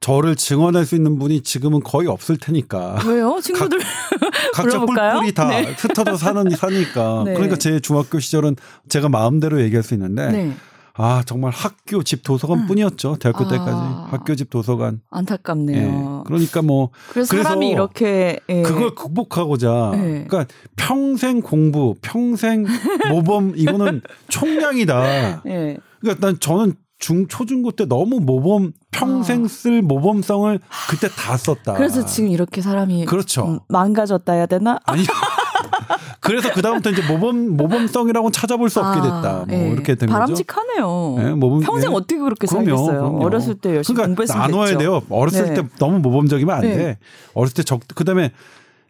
[0.00, 3.40] 저를 증언할 수 있는 분이 지금은 거의 없을 테니까 왜요?
[3.42, 3.78] 친구들
[4.54, 5.12] 각자 불러볼까요?
[5.14, 5.72] 뿔뿔이 다 네.
[5.76, 7.34] 흩어져 사는 사니까 네.
[7.34, 8.54] 그러니까 제 중학교 시절은
[8.88, 10.56] 제가 마음대로 얘기할 수 있는데 네.
[10.98, 13.48] 아 정말 학교 집 도서관 뿐이었죠 대학교 아.
[13.48, 14.98] 때까지 학교 집 도서관 예.
[15.10, 16.24] 안타깝네요.
[16.26, 18.62] 그러니까 뭐 그래서, 그래서 사람이 이렇게 예.
[18.62, 20.24] 그걸 극복하고자 네.
[20.28, 22.64] 그러니까 평생 공부 평생
[23.10, 25.78] 모범 이거는 총량이다 예.
[26.06, 29.48] 그러니까 난 저는 중 초중고 때 너무 모범 평생 아.
[29.48, 31.74] 쓸 모범성을 그때 다 썼다.
[31.74, 33.44] 그래서 지금 이렇게 사람이 그렇죠.
[33.46, 34.78] 음, 망가졌다 해야 되나?
[34.86, 35.02] 아니
[36.20, 39.44] 그래서 그 다음부터 이제 모범 모범성이라고 찾아볼 수 없게 아, 됐다.
[39.46, 39.68] 뭐 예.
[39.68, 40.12] 이렇게 된 거죠.
[40.12, 41.16] 바람직하네요.
[41.18, 41.94] 예, 모범- 평생 예.
[41.94, 42.98] 어떻게 그렇게 그럼요, 살겠어요?
[43.00, 43.24] 그럼요.
[43.24, 44.78] 어렸을 때 열심히 그러니까 공부했으면 나눠야 됐죠.
[44.78, 45.02] 돼요.
[45.10, 45.54] 어렸을 네.
[45.54, 46.76] 때 너무 모범적이면 안 네.
[46.76, 46.98] 돼.
[47.34, 48.32] 어렸을 때 적 그다음에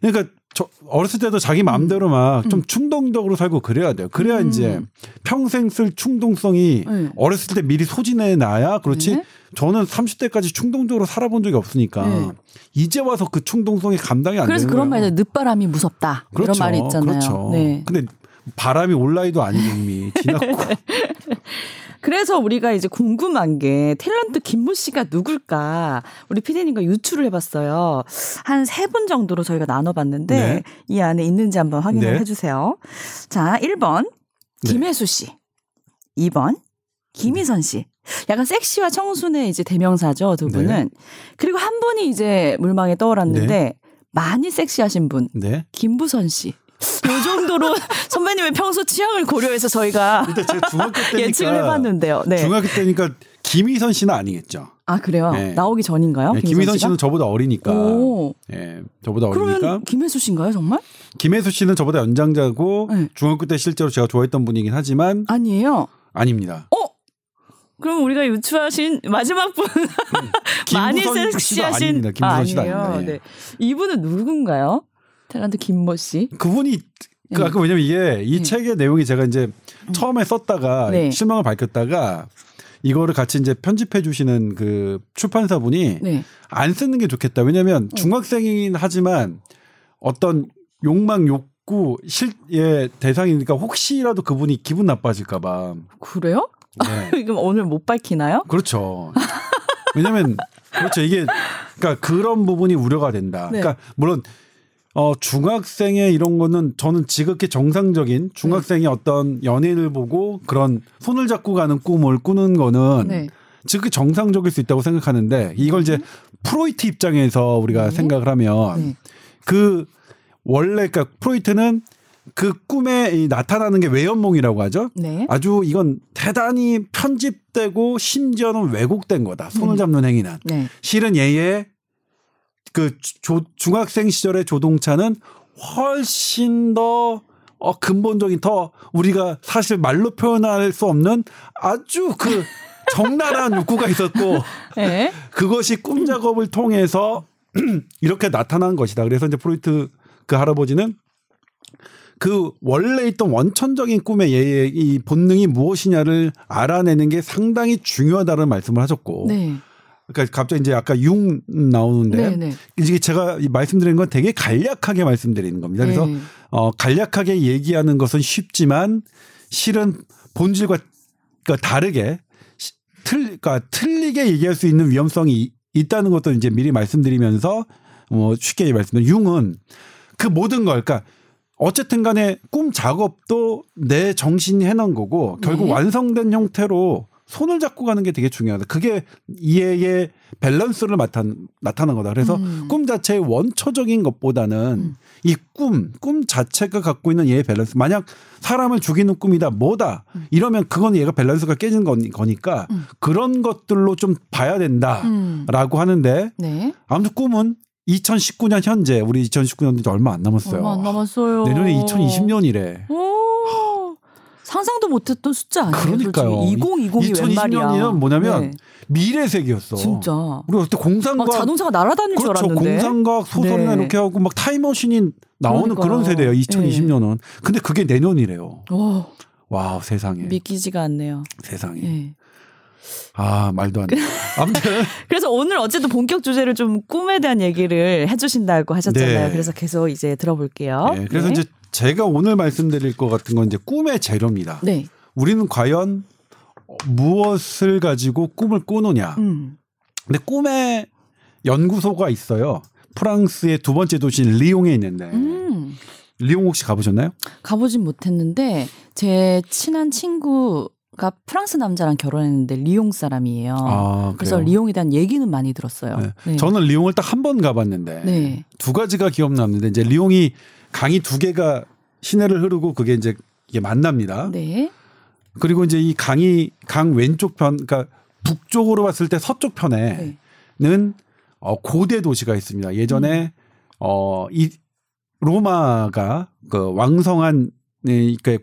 [0.01, 4.07] 그러니까 저 어렸을 때도 자기 마음대로 막좀 충동적으로 살고 그래야 돼요.
[4.11, 4.47] 그래야 음.
[4.47, 4.81] 이제
[5.23, 7.09] 평생 쓸 충동성이 네.
[7.15, 9.17] 어렸을 때 미리 소진해 놔야 그렇지.
[9.17, 9.23] 네.
[9.53, 12.29] 저는 30대까지 충동적으로 살아본 적이 없으니까 네.
[12.73, 14.89] 이제 와서 그 충동성이 감당이 안 그래서 되는 그런.
[14.89, 15.13] 말이죠.
[15.13, 16.25] 늦바람이 무섭다.
[16.39, 17.05] 이런 말이 있잖아요.
[17.05, 17.49] 그렇죠.
[17.53, 17.83] 네.
[17.85, 18.11] 근데
[18.55, 20.47] 바람이 올라이도 아니고 이미 지났고
[22.01, 28.03] 그래서 우리가 이제 궁금한 게 탤런트 김모 씨가 누굴까 우리 피디님과 유추를 해봤어요.
[28.45, 30.63] 한 세 분 정도로 저희가 나눠봤는데 네.
[30.87, 32.19] 이 안에 있는지 한번 확인을 네.
[32.19, 32.77] 해주세요.
[33.29, 34.09] 자, 1번
[34.63, 34.71] 네.
[34.71, 35.27] 김혜수 씨,
[36.17, 36.57] 2번
[37.13, 37.85] 김희선 씨.
[38.29, 40.67] 약간 섹시와 청순의 이제 대명사죠 두 분은.
[40.67, 40.85] 네.
[41.35, 43.73] 그리고 한 분이 이제 물망에 떠올랐는데
[44.11, 45.65] 많이 섹시하신 분 네.
[45.71, 46.53] 김부선 씨.
[46.79, 47.75] 요 정도로
[48.09, 52.23] 선배님의 평소 취향을 고려해서 저희가 제가 중학교 때니까 예측을 해봤는데요.
[52.27, 52.37] 네.
[52.37, 53.09] 중학교 때니까
[53.43, 54.67] 김희선 씨는 아니겠죠.
[54.85, 55.31] 아 그래요?
[55.31, 55.53] 네.
[55.53, 56.33] 나오기 전인가요?
[56.33, 56.77] 네, 김희선?
[56.77, 57.71] 씨는 저보다 어리니까.
[57.71, 58.33] 오.
[58.53, 59.57] 예, 저보다 어리니까.
[59.59, 60.79] 그러면 김혜수 씨인가요, 정말?
[61.17, 63.09] 김혜수 씨는 저보다 연장자고 네.
[63.15, 65.87] 중학교 때 실제로 제가 좋아했던 분이긴 하지만 아니에요.
[66.13, 66.67] 아닙니다.
[66.71, 66.87] 어?
[67.79, 69.65] 그럼 우리가 유추하신 마지막 분
[70.73, 72.11] 많이 김무선 씨도 섹시하신 아닙니다.
[72.11, 72.77] 김무선 씨도 아니에요.
[72.77, 73.01] 아닙니다.
[73.13, 73.17] 예.
[73.17, 73.19] 네.
[73.59, 74.83] 이분은 누군가요?
[75.29, 76.29] 탤런트 김모 씨.
[76.37, 76.79] 그분이
[77.33, 78.43] 그 아까 왜냐면 이게 이 네.
[78.43, 79.49] 책의 내용이 제가 이제
[79.93, 81.11] 처음에 썼다가 네.
[81.11, 82.27] 실망을 밝혔다가
[82.83, 86.23] 이거를 같이 이제 편집해 주시는 그 출판사분이 네.
[86.49, 87.41] 안 쓰는 게 좋겠다.
[87.41, 89.41] 왜냐면 중학생이긴 하지만
[89.99, 90.45] 어떤
[90.83, 95.75] 욕망 욕구 실의 대상이니까 혹시라도 그분이 기분 나빠질까 봐.
[95.99, 96.47] 그래요?
[97.11, 97.23] 네.
[97.25, 98.43] 그럼 오늘 못 밝히나요?
[98.47, 99.11] 그렇죠.
[99.95, 100.37] 왜냐면
[100.71, 101.01] 그렇죠.
[101.01, 101.25] 이게
[101.79, 103.49] 그러니까 그런 부분이 우려가 된다.
[103.51, 103.59] 네.
[103.59, 104.21] 그러니까 물론
[104.97, 108.87] 어 중학생의 이런 거는 저는 지극히 정상적인 중학생이 네.
[108.87, 113.27] 어떤 연예인을 보고 그런 손을 잡고 가는 꿈을 꾸는 거는 네.
[113.67, 115.99] 지극히 정상적일 수 있다고 생각하는데 이걸 이제
[116.41, 117.91] 프로이트 입장에서 우리가 네.
[117.91, 118.95] 생각을 하면 네.
[119.45, 119.85] 그
[120.43, 121.83] 원래 그러니까 프로이트는
[122.33, 124.89] 그 꿈에 이 나타나는 게 외연몽이라고 하죠.
[124.95, 125.27] 네.
[125.29, 129.51] 아주 이건 대단히 편집되고 심지어는 왜곡된 거다.
[129.51, 129.77] 손을 음.
[129.77, 130.37] 잡는 행위는.
[130.45, 130.67] 네.
[130.81, 131.67] 실은 얘의
[132.73, 135.15] 그 조- 중학생 시절의 조동차는
[135.75, 137.21] 훨씬 더
[137.59, 141.23] 어, 근본적인 더 우리가 사실 말로 표현할 수 없는
[141.55, 142.43] 아주 그
[142.93, 144.37] 적나라한 욕구가 있었고
[144.75, 145.11] 네.
[145.31, 147.25] 그것이 꿈 작업을 통해서
[148.01, 149.03] 이렇게 나타난 것이다.
[149.03, 149.89] 그래서 이제 프로이트
[150.27, 150.95] 그 할아버지는
[152.19, 159.25] 그 원래 있던 원천적인 꿈의 얘의 이 본능이 무엇이냐를 알아내는 게 상당히 중요하다는 말씀을 하셨고,
[159.27, 159.55] 네.
[160.13, 162.35] 그러니까 갑자기 이제 아까 융 나오는데 네.
[162.37, 162.53] 네.
[162.77, 165.83] 이게 제가 이 말씀드리는 건 되게 간략하게 말씀드리는 겁니다.
[165.85, 166.17] 그래서 네.
[166.49, 169.01] 어, 간략하게 얘기하는 것은 쉽지만
[169.49, 169.95] 실은
[170.33, 170.77] 본질과
[171.43, 172.19] 그러니까 다르게
[172.57, 177.65] 시- 틀, 그러니까 틀리게 얘기할 수 있는 위험성이 이- 있다는 것도 이제 미리 말씀드리면서
[178.09, 179.55] 어, 쉽게 말씀드리면 융은
[180.17, 181.05] 그 모든 걸, 그러니까
[181.57, 185.71] 어쨌든 간에 꿈 작업도 내 정신이 해놓은 거고 결국 네.
[185.73, 188.65] 완성된 형태로 손을 잡고 가는 게 되게 중요하다.
[188.65, 189.03] 그게
[189.37, 190.09] 이해의
[190.39, 191.23] 밸런스를 나타,
[191.61, 192.11] 나타난 거다.
[192.13, 192.67] 그래서 음.
[192.69, 194.95] 꿈 자체의 원초적인 것보다는 음.
[195.23, 197.77] 이 꿈, 꿈 자체가 갖고 있는 얘의 밸런스.
[197.77, 198.05] 만약
[198.39, 200.05] 사람을 죽이는 꿈이다, 뭐다.
[200.31, 202.85] 이러면 그건 얘가 밸런스가 깨진 거니- 거니까 음.
[202.99, 205.01] 그런 것들로 좀 봐야 된다.
[205.03, 205.45] 음.
[205.49, 206.73] 라고 하는데 네.
[206.87, 207.55] 아무튼 꿈은
[207.89, 210.57] 2019년 현재 우리 2019년 이제 얼마 안 남았어요.
[210.57, 211.43] 얼마 안 남았어요.
[211.43, 212.89] 내년에 2020년이래.
[212.89, 212.95] 오.
[214.47, 215.83] 상상도 못했던 숫자 아니에요?
[215.83, 216.29] 그러니까요.
[216.39, 217.59] 2020이 웬 말이야?
[217.59, 218.51] 2020년이면 뭐냐면 네.
[218.87, 219.75] 미래 세계였어.
[219.75, 220.13] 진짜.
[220.47, 222.45] 우리가 그때 공상과학 막 자동차가 날아다닐 줄 그렇죠.
[222.45, 222.71] 알았는데.
[222.71, 223.81] 공상과학 소설이나 네.
[223.81, 225.01] 이렇게 하고 막 타임머신이
[225.39, 225.85] 나오는 그러니까요.
[225.85, 226.31] 그런 세대예요.
[226.31, 227.19] 2020년은.
[227.43, 228.63] 근데 그게 내년이래요.
[228.71, 229.03] 오,
[229.49, 230.23] wow 세상에.
[230.23, 231.25] 믿기지가 않네요.
[231.43, 231.81] 세상에.
[231.83, 232.13] 예.
[233.15, 233.97] 아 말도 안 돼.
[234.39, 234.61] 아무튼
[235.09, 239.25] 그래서 오늘 어쨌든 본격 주제를 좀 꿈에 대한 얘기를 해주신다고 하셨잖아요.
[239.27, 239.31] 네.
[239.31, 240.93] 그래서 계속 이제 들어볼게요.
[240.95, 241.33] 네, 그래서 네.
[241.33, 244.59] 이제 제가 오늘 말씀드릴 것 같은 건 이제 꿈의 재료입니다.
[244.63, 244.85] 네.
[245.15, 246.03] 우리는 과연
[246.87, 249.15] 무엇을 가지고 꿈을 꾸느냐.
[249.17, 249.57] 음.
[250.05, 250.87] 근데 꿈의
[251.45, 252.61] 연구소가 있어요.
[252.95, 255.75] 프랑스의 두 번째 도시인 리옹에 있는데 음.
[256.19, 257.11] 리옹 혹시 가보셨나요?
[257.43, 263.55] 가보진 못했는데 제 친한 친구 가 프랑스 남자랑 결혼했는데 리옹 사람이에요.
[263.59, 264.39] 아, 그래서?
[264.39, 265.97] 리옹에 대한 얘기는 많이 들었어요.
[265.97, 266.11] 네.
[266.25, 266.35] 네.
[266.37, 268.43] 저는 리옹을 딱 한 번 가봤는데 네.
[268.57, 270.33] 두 가지가 기억남는데 이제 리옹이
[270.71, 271.63] 강이 두 개가
[272.01, 273.13] 시내를 흐르고 그게 이제
[273.47, 274.29] 이게 만납니다.
[274.31, 274.71] 네.
[275.39, 277.85] 그리고 이제 이 강이 강 왼쪽 편, 그러니까
[278.23, 280.17] 북쪽으로 봤을 때 서쪽 편에는
[280.57, 280.91] 네.
[281.39, 282.73] 어, 고대 도시가 있습니다.
[282.75, 283.29] 예전에 음.
[283.79, 284.49] 어, 이
[285.19, 287.51] 로마가 그 왕성한
[287.87, 288.39] 이, 그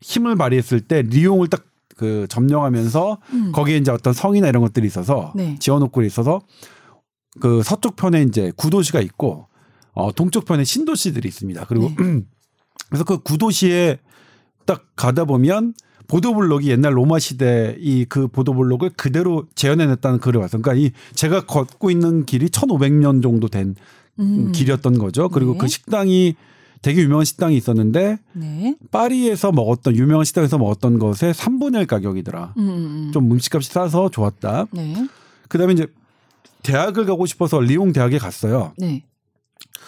[0.00, 1.64] 힘을 발휘했을 때 리옹을 딱
[1.98, 3.52] 그 점령하면서 음.
[3.52, 5.56] 거기에 이제 어떤 성이나 이런 것들이 있어서 네.
[5.58, 6.40] 지어놓고 있어서
[7.40, 9.48] 그 서쪽 편에 이제 구도시가 있고
[9.92, 11.64] 어 동쪽 편에 신도시들이 있습니다.
[11.66, 12.22] 그리고 네.
[12.88, 13.98] 그래서 그 구도시에
[14.64, 15.74] 딱 가다 보면
[16.06, 20.62] 보도블록이 옛날 로마 시대 이 그 보도블록을 그대로 재현해냈다는 글을 봤어요.
[20.62, 23.74] 그러니까 이 제가 걷고 있는 길이 1,500년 정도 된
[24.20, 24.52] 음.
[24.52, 25.28] 길이었던 거죠.
[25.28, 25.58] 그리고 네.
[25.58, 26.36] 그 식당이
[26.82, 28.76] 되게 유명한 식당이 있었는데 네.
[28.90, 32.54] 파리에서 먹었던 유명한 식당에서 먹었던 것의 3분의 1 가격이더라.
[32.56, 33.10] 음, 음.
[33.12, 34.66] 좀 음식값이 싸서 좋았다.
[34.72, 35.08] 네.
[35.48, 35.86] 그다음에 이제
[36.62, 38.72] 대학을 가고 싶어서 리옹 대학에 갔어요.
[38.78, 39.04] 네.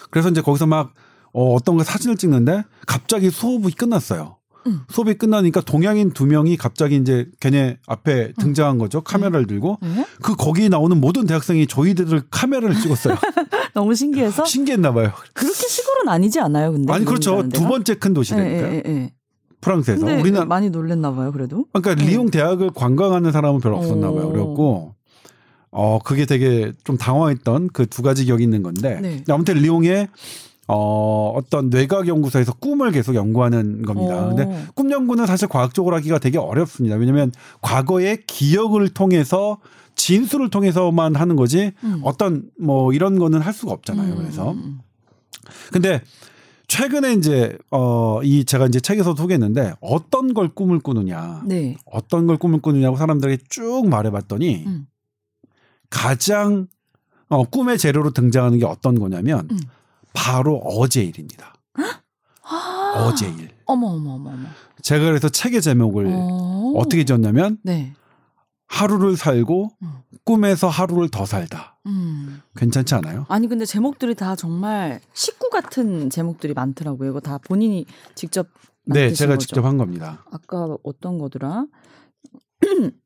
[0.09, 0.93] 그래서 이제 거기서 막
[1.33, 4.37] 어, 어떤 거 사진을 찍는데 갑자기 수업이 끝났어요.
[4.67, 4.81] 음.
[4.89, 9.01] 수업이 끝나니까 동양인 두 명이 갑자기 이제 걔네 앞에 등장한 거죠.
[9.01, 10.05] 카메라를 들고 네.
[10.21, 13.15] 그 거기 나오는 모든 대학생이 저희들을 카메라를 찍었어요.
[13.73, 15.11] 너무 신기해서 신기했나 봐요.
[15.33, 16.91] 그렇게 시골은 아니지 않아요, 근데.
[16.93, 17.47] 아니 그렇죠.
[17.49, 17.67] 두?
[17.67, 18.51] 번째 큰 도시니까요.
[18.51, 19.13] 예, 예, 예.
[19.61, 21.65] 프랑스에서 우리는 많이 놀랬나 봐요, 그래도.
[21.71, 22.09] 그러니까 네.
[22.09, 24.27] 리옹 대학을 관광하는 사람은 별로 없었나 봐요.
[24.27, 24.31] 오.
[24.31, 24.95] 그래갖고
[25.73, 29.23] 어 그게 되게 좀 당황했던 그 두 가지 기억이 있는 건데 네.
[29.29, 30.09] 아무튼 리옹에
[30.73, 34.25] 어 어떤 뇌과학 연구소에서 꿈을 계속 연구하는 겁니다.
[34.25, 34.35] 오.
[34.35, 36.95] 근데 꿈 연구는 사실 과학적으로 하기가 되게 어렵습니다.
[36.95, 37.31] 왜냐하면
[37.61, 39.59] 과거의 기억을 통해서
[39.95, 41.99] 진술을 통해서만 하는 거지 음.
[42.03, 44.13] 어떤 뭐 이런 거는 할 수가 없잖아요.
[44.13, 44.79] 음, 그래서 음,
[45.71, 46.01] 근데
[46.67, 51.47] 최근에 이제 어 이 제가 이제 책에서 소개했는데 어떤 걸 꿈을 꾸느냐, 음.
[51.47, 51.75] 네.
[51.85, 54.87] 어떤 걸 꿈을 꾸느냐고 사람들에게 쭉 말해봤더니 음.
[55.89, 56.67] 가장
[57.29, 59.59] 어 꿈의 재료로 등장하는 게 어떤 거냐면 음.
[60.13, 61.53] 바로 어제 일입니다.
[62.43, 63.49] 아, 어제 일.
[63.65, 64.47] 어머 어머 어머 어머.
[64.81, 66.73] 제가 그래서 책의 제목을 어.
[66.75, 67.93] 어떻게 지었냐면 네.
[68.67, 69.93] 하루를 살고 음.
[70.23, 71.77] 꿈에서 하루를 더 살다.
[71.85, 72.41] 음.
[72.55, 73.25] 괜찮지 않아요?
[73.29, 77.09] 아니 근데 제목들이 다 정말 식구 같은 제목들이 많더라고요.
[77.09, 78.47] 이거 다 본인이 직접
[78.85, 79.45] 네, 만드신 제가 거죠?
[79.47, 80.25] 직접 한 겁니다.
[80.31, 81.65] 아까 어떤 거더라?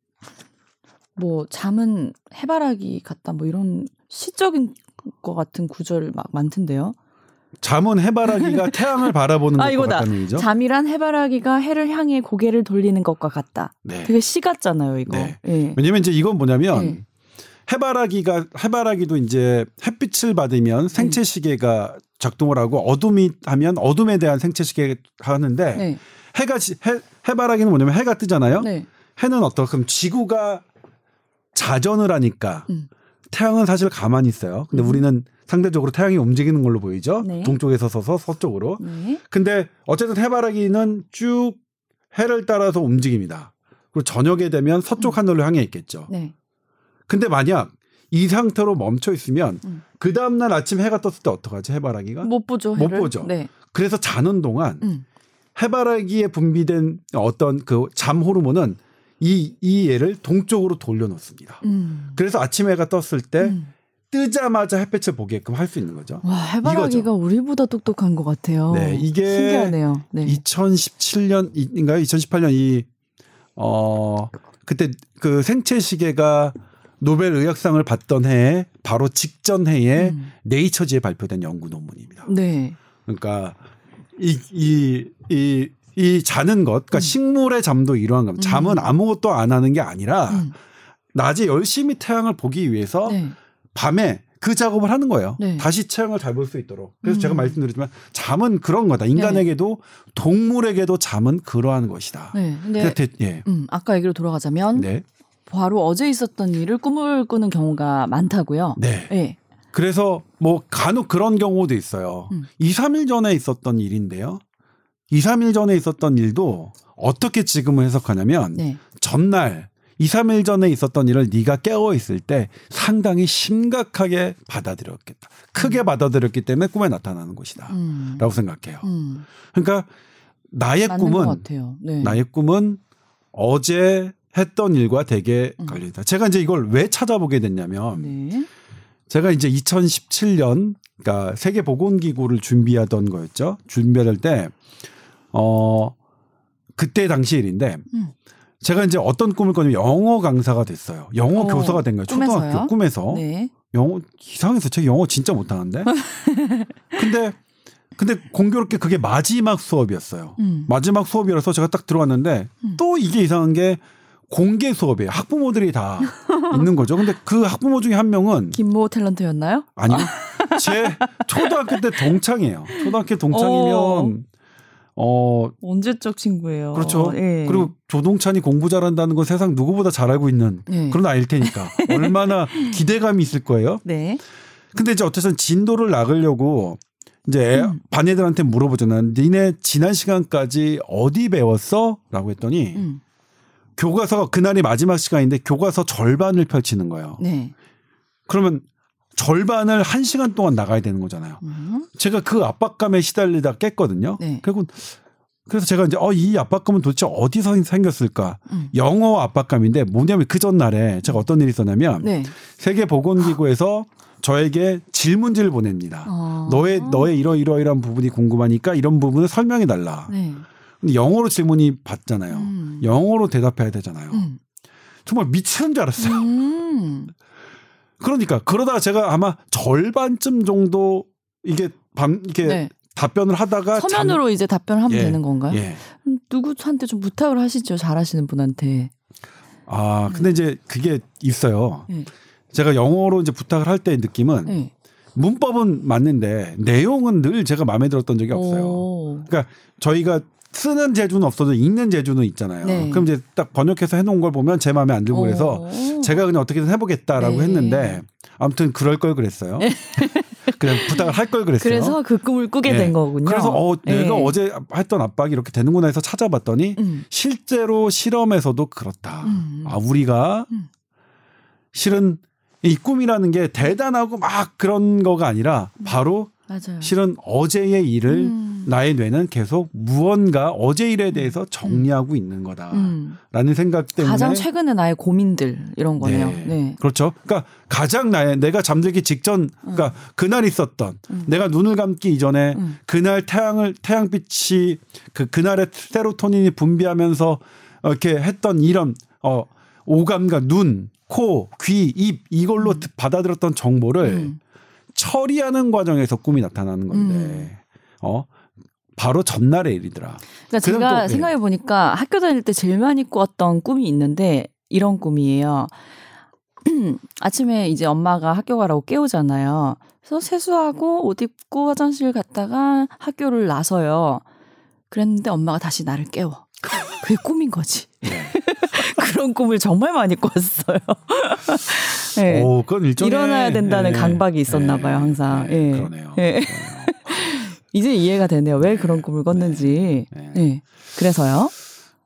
[1.17, 4.75] 뭐 잠은 해바라기 같다 뭐 이런 시적인
[5.21, 6.93] 것 같은 구절 막 많던데요.
[7.61, 9.87] 잠은 해바라기가 태양을 바라보는 아, 것과.
[9.87, 10.37] 같다는 얘기죠.
[10.37, 13.73] 잠이란 해바라기가 해를 향해 고개를 돌리는 것과 같다.
[13.83, 14.03] 네.
[14.03, 15.17] 되게 시 같잖아요, 이거.
[15.17, 15.37] 네.
[15.47, 15.73] 예.
[15.77, 17.03] 왜냐면 이제 이건 뭐냐면 네.
[17.71, 24.95] 해바라기가 해바라기도 이제 햇빛을 받으면 생체 시계가 작동을 하고 어둠이 하면 어둠에 대한 생체 시계
[25.19, 25.97] 하는데 네.
[26.37, 28.61] 해가 지- 해, 해바라기는 뭐냐면 해가 뜨잖아요.
[28.61, 28.85] 네.
[29.23, 30.61] 해는 어떻게 그럼 지구가
[31.53, 32.87] 자전을 하니까 음.
[33.35, 34.65] 태양은 사실 가만히 있어요.
[34.69, 34.87] 근데 음.
[34.89, 37.21] 우리는 상대적으로 태양이 움직이는 걸로 보이죠.
[37.27, 37.43] 네.
[37.43, 38.77] 동쪽에서 서서 서쪽으로.
[38.79, 39.19] 네.
[39.29, 41.53] 근데 어쨌든 해바라기는 쭉
[42.17, 43.53] 해를 따라서 움직입니다.
[43.91, 46.07] 그리고 저녁에 되면 서쪽 하늘로 향해 있겠죠.
[46.09, 46.33] 네.
[47.07, 47.71] 근데 만약
[48.09, 49.83] 이 상태로 멈춰 있으면 음.
[49.99, 52.23] 그 다음 날 아침 해가 떴을 때 어떡하지 해바라기가?
[52.23, 52.73] 못 보죠.
[52.75, 52.99] 못 해를.
[52.99, 53.25] 보죠.
[53.27, 53.49] 네.
[53.73, 55.05] 그래서 자는 동안 음.
[55.61, 58.77] 해바라기에 분비된 어떤 그 잠 호르몬은
[59.25, 61.59] 이, 이 얘를 동쪽으로 돌려놓습니다.
[61.65, 62.11] 음.
[62.15, 63.73] 그래서 아침 해가 떴을 때 음.
[64.11, 66.21] 뜨자마자 햇빛을 보게끔 할 수 있는 거죠.
[66.23, 68.73] 와, 해바라기가 우리보다 똑똑한 것 같아요.
[68.73, 70.03] 네, 이게 신기하네요.
[70.11, 70.27] 네.
[70.27, 72.03] 2017년인가요?
[72.03, 72.85] 2018년 이,
[73.55, 74.29] 어,
[74.65, 76.53] 그때 그 생체 시계가
[76.99, 80.31] 노벨 의학상을 받던 해에 바로 직전 해에 음.
[80.43, 82.25] 네이처지에 발표된 연구 논문입니다.
[82.29, 82.75] 네.
[83.05, 83.55] 그러니까
[84.19, 86.99] 이, 이, 이, 이 자는 것, 그러니까 음.
[86.99, 88.49] 식물의 잠도 이러한 겁니다.
[88.49, 88.79] 잠은 음.
[88.79, 90.51] 아무것도 안 하는 게 아니라 음.
[91.13, 93.29] 낮에 열심히 태양을 보기 위해서 네.
[93.73, 95.37] 밤에 그 작업을 하는 거예요.
[95.39, 95.57] 네.
[95.57, 96.93] 다시 태양을 잘 볼 수 있도록.
[97.01, 97.21] 그래서 음.
[97.21, 99.05] 제가 말씀드렸지만 잠은 그런 거다.
[99.05, 99.79] 인간에게도
[100.13, 102.31] 동물에게도 잠은 그러한 것이다.
[102.35, 102.55] 네.
[102.61, 103.43] 근데 대- 예.
[103.47, 105.03] 음, 아까 얘기로 돌아가자면 네.
[105.45, 108.75] 바로 어제 있었던 일을 꿈을 꾸는 경우가 많다고요.
[108.77, 109.07] 네.
[109.09, 109.37] 네.
[109.71, 112.29] 그래서 뭐 간혹 그런 경우도 있어요.
[112.31, 112.43] 음.
[112.59, 114.39] 2, 3일 전에 있었던 일인데요.
[115.11, 118.77] 2, 3일 전에 있었던 일도 어떻게 지금을 해석하냐면 네.
[118.99, 125.29] 전날 2, 3일 전에 있었던 일을 네가 깨어 있을 때 상당히 심각하게 받아들였겠다.
[125.53, 127.67] 크게 받아들였기 때문에 꿈에 나타나는 것이다.
[127.71, 128.17] 음.
[128.19, 128.79] 라고 생각해요.
[128.83, 129.23] 음.
[129.53, 129.87] 그러니까
[130.51, 131.43] 나의 꿈은.
[131.81, 132.01] 네.
[132.01, 132.77] 나의 꿈은
[133.31, 135.65] 어제 했던 일과 되게 음.
[135.65, 136.03] 관련이다.
[136.03, 138.45] 제가 이제 이걸 왜 찾아보게 됐냐면 네.
[139.07, 143.57] 제가 이제 2017년 그러니까 세계 보건 기구를 준비하던 거였죠.
[143.67, 144.49] 준비할 때
[145.35, 145.95] 어,
[146.75, 148.09] 그때 당시 일인데 음.
[148.61, 151.07] 제가 이제 어떤 꿈을 꿨냐면 영어 강사가 됐어요.
[151.15, 152.05] 영어 어, 교사가 된 거예요.
[152.05, 152.67] 초등학교 꿈에서요?
[152.67, 153.13] 꿈에서.
[153.15, 153.49] 네.
[153.73, 155.83] 영어 이상해서 제가 영어 진짜 못하는데.
[156.99, 157.31] 근데
[157.97, 160.35] 근데 공교롭게 그게 마지막 수업이었어요.
[160.39, 160.65] 음.
[160.67, 162.75] 마지막 수업이라서 제가 딱 들어갔는데 음.
[162.77, 163.77] 또 이게 이상한 게
[164.29, 165.11] 공개 수업이에요.
[165.11, 165.99] 학부모들이 다
[166.57, 166.97] 있는 거죠.
[166.97, 169.63] 근데 그 학부모 중에 한 명은 김모 탤런트였나요?
[169.75, 169.97] 아니요.
[170.59, 170.95] 제
[171.27, 172.65] 초등학교 때 동창이에요.
[172.83, 174.25] 초등학교 동창이면
[174.97, 176.73] 어 언제적 친구예요.
[176.73, 177.11] 그렇죠.
[177.15, 177.45] 예.
[177.47, 180.89] 그리고 조동찬이 공부 잘한다는 건 세상 누구보다 잘 알고 있는 네.
[180.89, 183.79] 그런 아이일 테니까 얼마나 기대감이 있을 거예요.
[183.83, 184.17] 네.
[184.75, 186.77] 근데 이제 어쨌든 진도를 나가려고
[187.27, 187.81] 이제 애- 음.
[187.89, 189.01] 반 애들한테 물어보잖아.
[189.17, 191.97] 니네 지난 시간까지 어디 배웠어?
[192.11, 193.01] 라고 했더니 음.
[193.77, 197.17] 교과서 그날이 마지막 시간인데 교과서 절반을 펼치는 거예요.
[197.19, 197.53] 네.
[198.27, 198.61] 그러면
[199.15, 201.39] 절반을 한 시간 동안 나가야 되는 거잖아요.
[201.43, 201.85] 음.
[201.97, 204.17] 제가 그 압박감에 시달리다 깼거든요.
[204.19, 204.39] 네.
[204.43, 204.67] 결국
[205.47, 208.37] 그래서 제가 이제 어 이 압박감은 도대체 어디서 생겼을까?
[208.51, 208.69] 음.
[208.75, 212.23] 영어 압박감인데 뭐냐면 그 전날에 제가 어떤 일이 있었냐면 네.
[212.57, 213.85] 세계 보건기구에서
[214.21, 216.05] 저에게 질문지를 보냅니다.
[216.07, 216.47] 어.
[216.49, 220.07] 너의 너의 이러 이러이러한 부분이 궁금하니까 이런 부분을 설명해 달라.
[220.09, 220.33] 네.
[220.81, 222.35] 근데 영어로 질문이 받잖아요.
[222.35, 222.79] 음.
[222.83, 224.09] 영어로 대답해야 되잖아요.
[224.11, 224.39] 음.
[225.05, 226.13] 정말 미치는 줄 알았어요.
[228.05, 228.17] 음.
[228.17, 231.05] 그러니까 그러다가 제가 아마 절반쯤 정도
[231.43, 232.69] 이게 밤 이게 네.
[232.95, 235.03] 답변을 하다가 서면으로 이제 답변을 하면 예.
[235.03, 235.53] 되는 건가요?
[235.53, 235.75] 잠, 예.
[236.07, 237.77] 음, 누구한테 좀 부탁을 하시죠.
[237.77, 238.89] 잘하시는 분한테.
[239.65, 241.85] 아 근데 이제 그게 있어요.
[241.89, 242.05] 네.
[242.51, 244.71] 제가 영어로 이제 부탁을 할 때 느낌은 네.
[245.15, 248.65] 문법은 맞는데 내용은 늘 제가 마음에 들었던 적이 없어요.
[248.65, 249.23] 오.
[249.27, 250.21] 그러니까 저희가
[250.55, 252.65] 쓰는 재주는 없어도 읽는 재주는 있잖아요.
[252.65, 252.89] 네.
[252.89, 256.01] 그럼 이제 딱 번역해서 해놓은 걸 보면 제 마음에 안 들고 그래서 오.
[256.01, 257.43] 제가 그냥 어떻게든 해보겠다라고 네.
[257.43, 258.01] 했는데
[258.37, 259.59] 아무튼 그럴 걸 그랬어요.
[260.59, 261.69] 그냥 부탁을 할 걸 그랬어요.
[261.69, 262.77] 그래서 그 꿈을 꾸게 예.
[262.77, 263.25] 된 거군요.
[263.25, 264.23] 그래서 어 내가 예.
[264.23, 267.03] 어제 했던 압박이 이렇게 되는구나 해서 찾아봤더니 음.
[267.09, 269.23] 실제로 실험에서도 그렇다.
[269.25, 269.63] 음.
[269.67, 270.69] 아 우리가 음.
[271.73, 272.17] 실은
[272.61, 276.79] 이 꿈이라는 게 대단하고 막 그런 거가 아니라 바로 맞아요.
[276.79, 278.63] 실은 어제의 일을 음.
[278.67, 283.53] 나의 뇌는 계속 무언가 어제 일에 대해서 정리하고 있는 거다라는 음.
[283.53, 286.27] 생각 때문에 가장 최근에 나의 고민들 이런 거네요.
[286.27, 286.45] 네.
[286.45, 286.75] 네.
[286.79, 287.13] 그렇죠.
[287.23, 292.77] 그러니까 가장 나의 내가 잠들기 직전 그러니까 그날 있었던 내가 눈을 감기 이전에 음.
[292.85, 294.77] 그날 태양을 태양빛이
[295.13, 297.39] 그 그날의 세로토닌이 분비하면서
[297.83, 299.45] 어, 이렇게 했던 이런 어
[299.85, 304.39] 오감과 눈, 코, 귀, 입 이걸로 받아들였던 정보를 음.
[304.95, 307.57] 처리하는 과정에서 꿈이 나타나는 건데
[308.01, 308.25] 어
[308.95, 310.17] 바로 전날의 일이더라.
[310.47, 311.07] 그러니까 제가 또, 예.
[311.07, 315.67] 생각해 보니까 학교 다닐 때 제일 많이 꾸었던 꿈이 있는데 이런 꿈이에요.
[317.21, 319.75] 아침에 이제 엄마가 학교 가라고 깨우잖아요.
[320.01, 324.21] 그래서 세수하고 옷 입고 화장실 갔다가 학교를 나서요.
[324.89, 326.44] 그랬는데 엄마가 다시 나를 깨워.
[327.05, 327.85] 그게 꿈인 거지.
[328.01, 328.09] 네.
[328.97, 330.79] 그런 꿈을 정말 많이 꿨어요.
[332.17, 332.41] 네.
[332.41, 335.45] 오, 그건 일종의 일어나야 된다는 강박이 있었나 봐요, 항상.
[335.47, 335.71] 네, 예.
[335.71, 336.13] 그러네요.
[336.17, 336.41] 예.
[337.73, 338.57] 이제 이해가 되네요.
[338.57, 340.07] 왜 그런 꿈을 꿨는지.
[340.09, 340.31] 네.
[340.33, 340.61] 네.
[340.97, 341.51] 그래서요.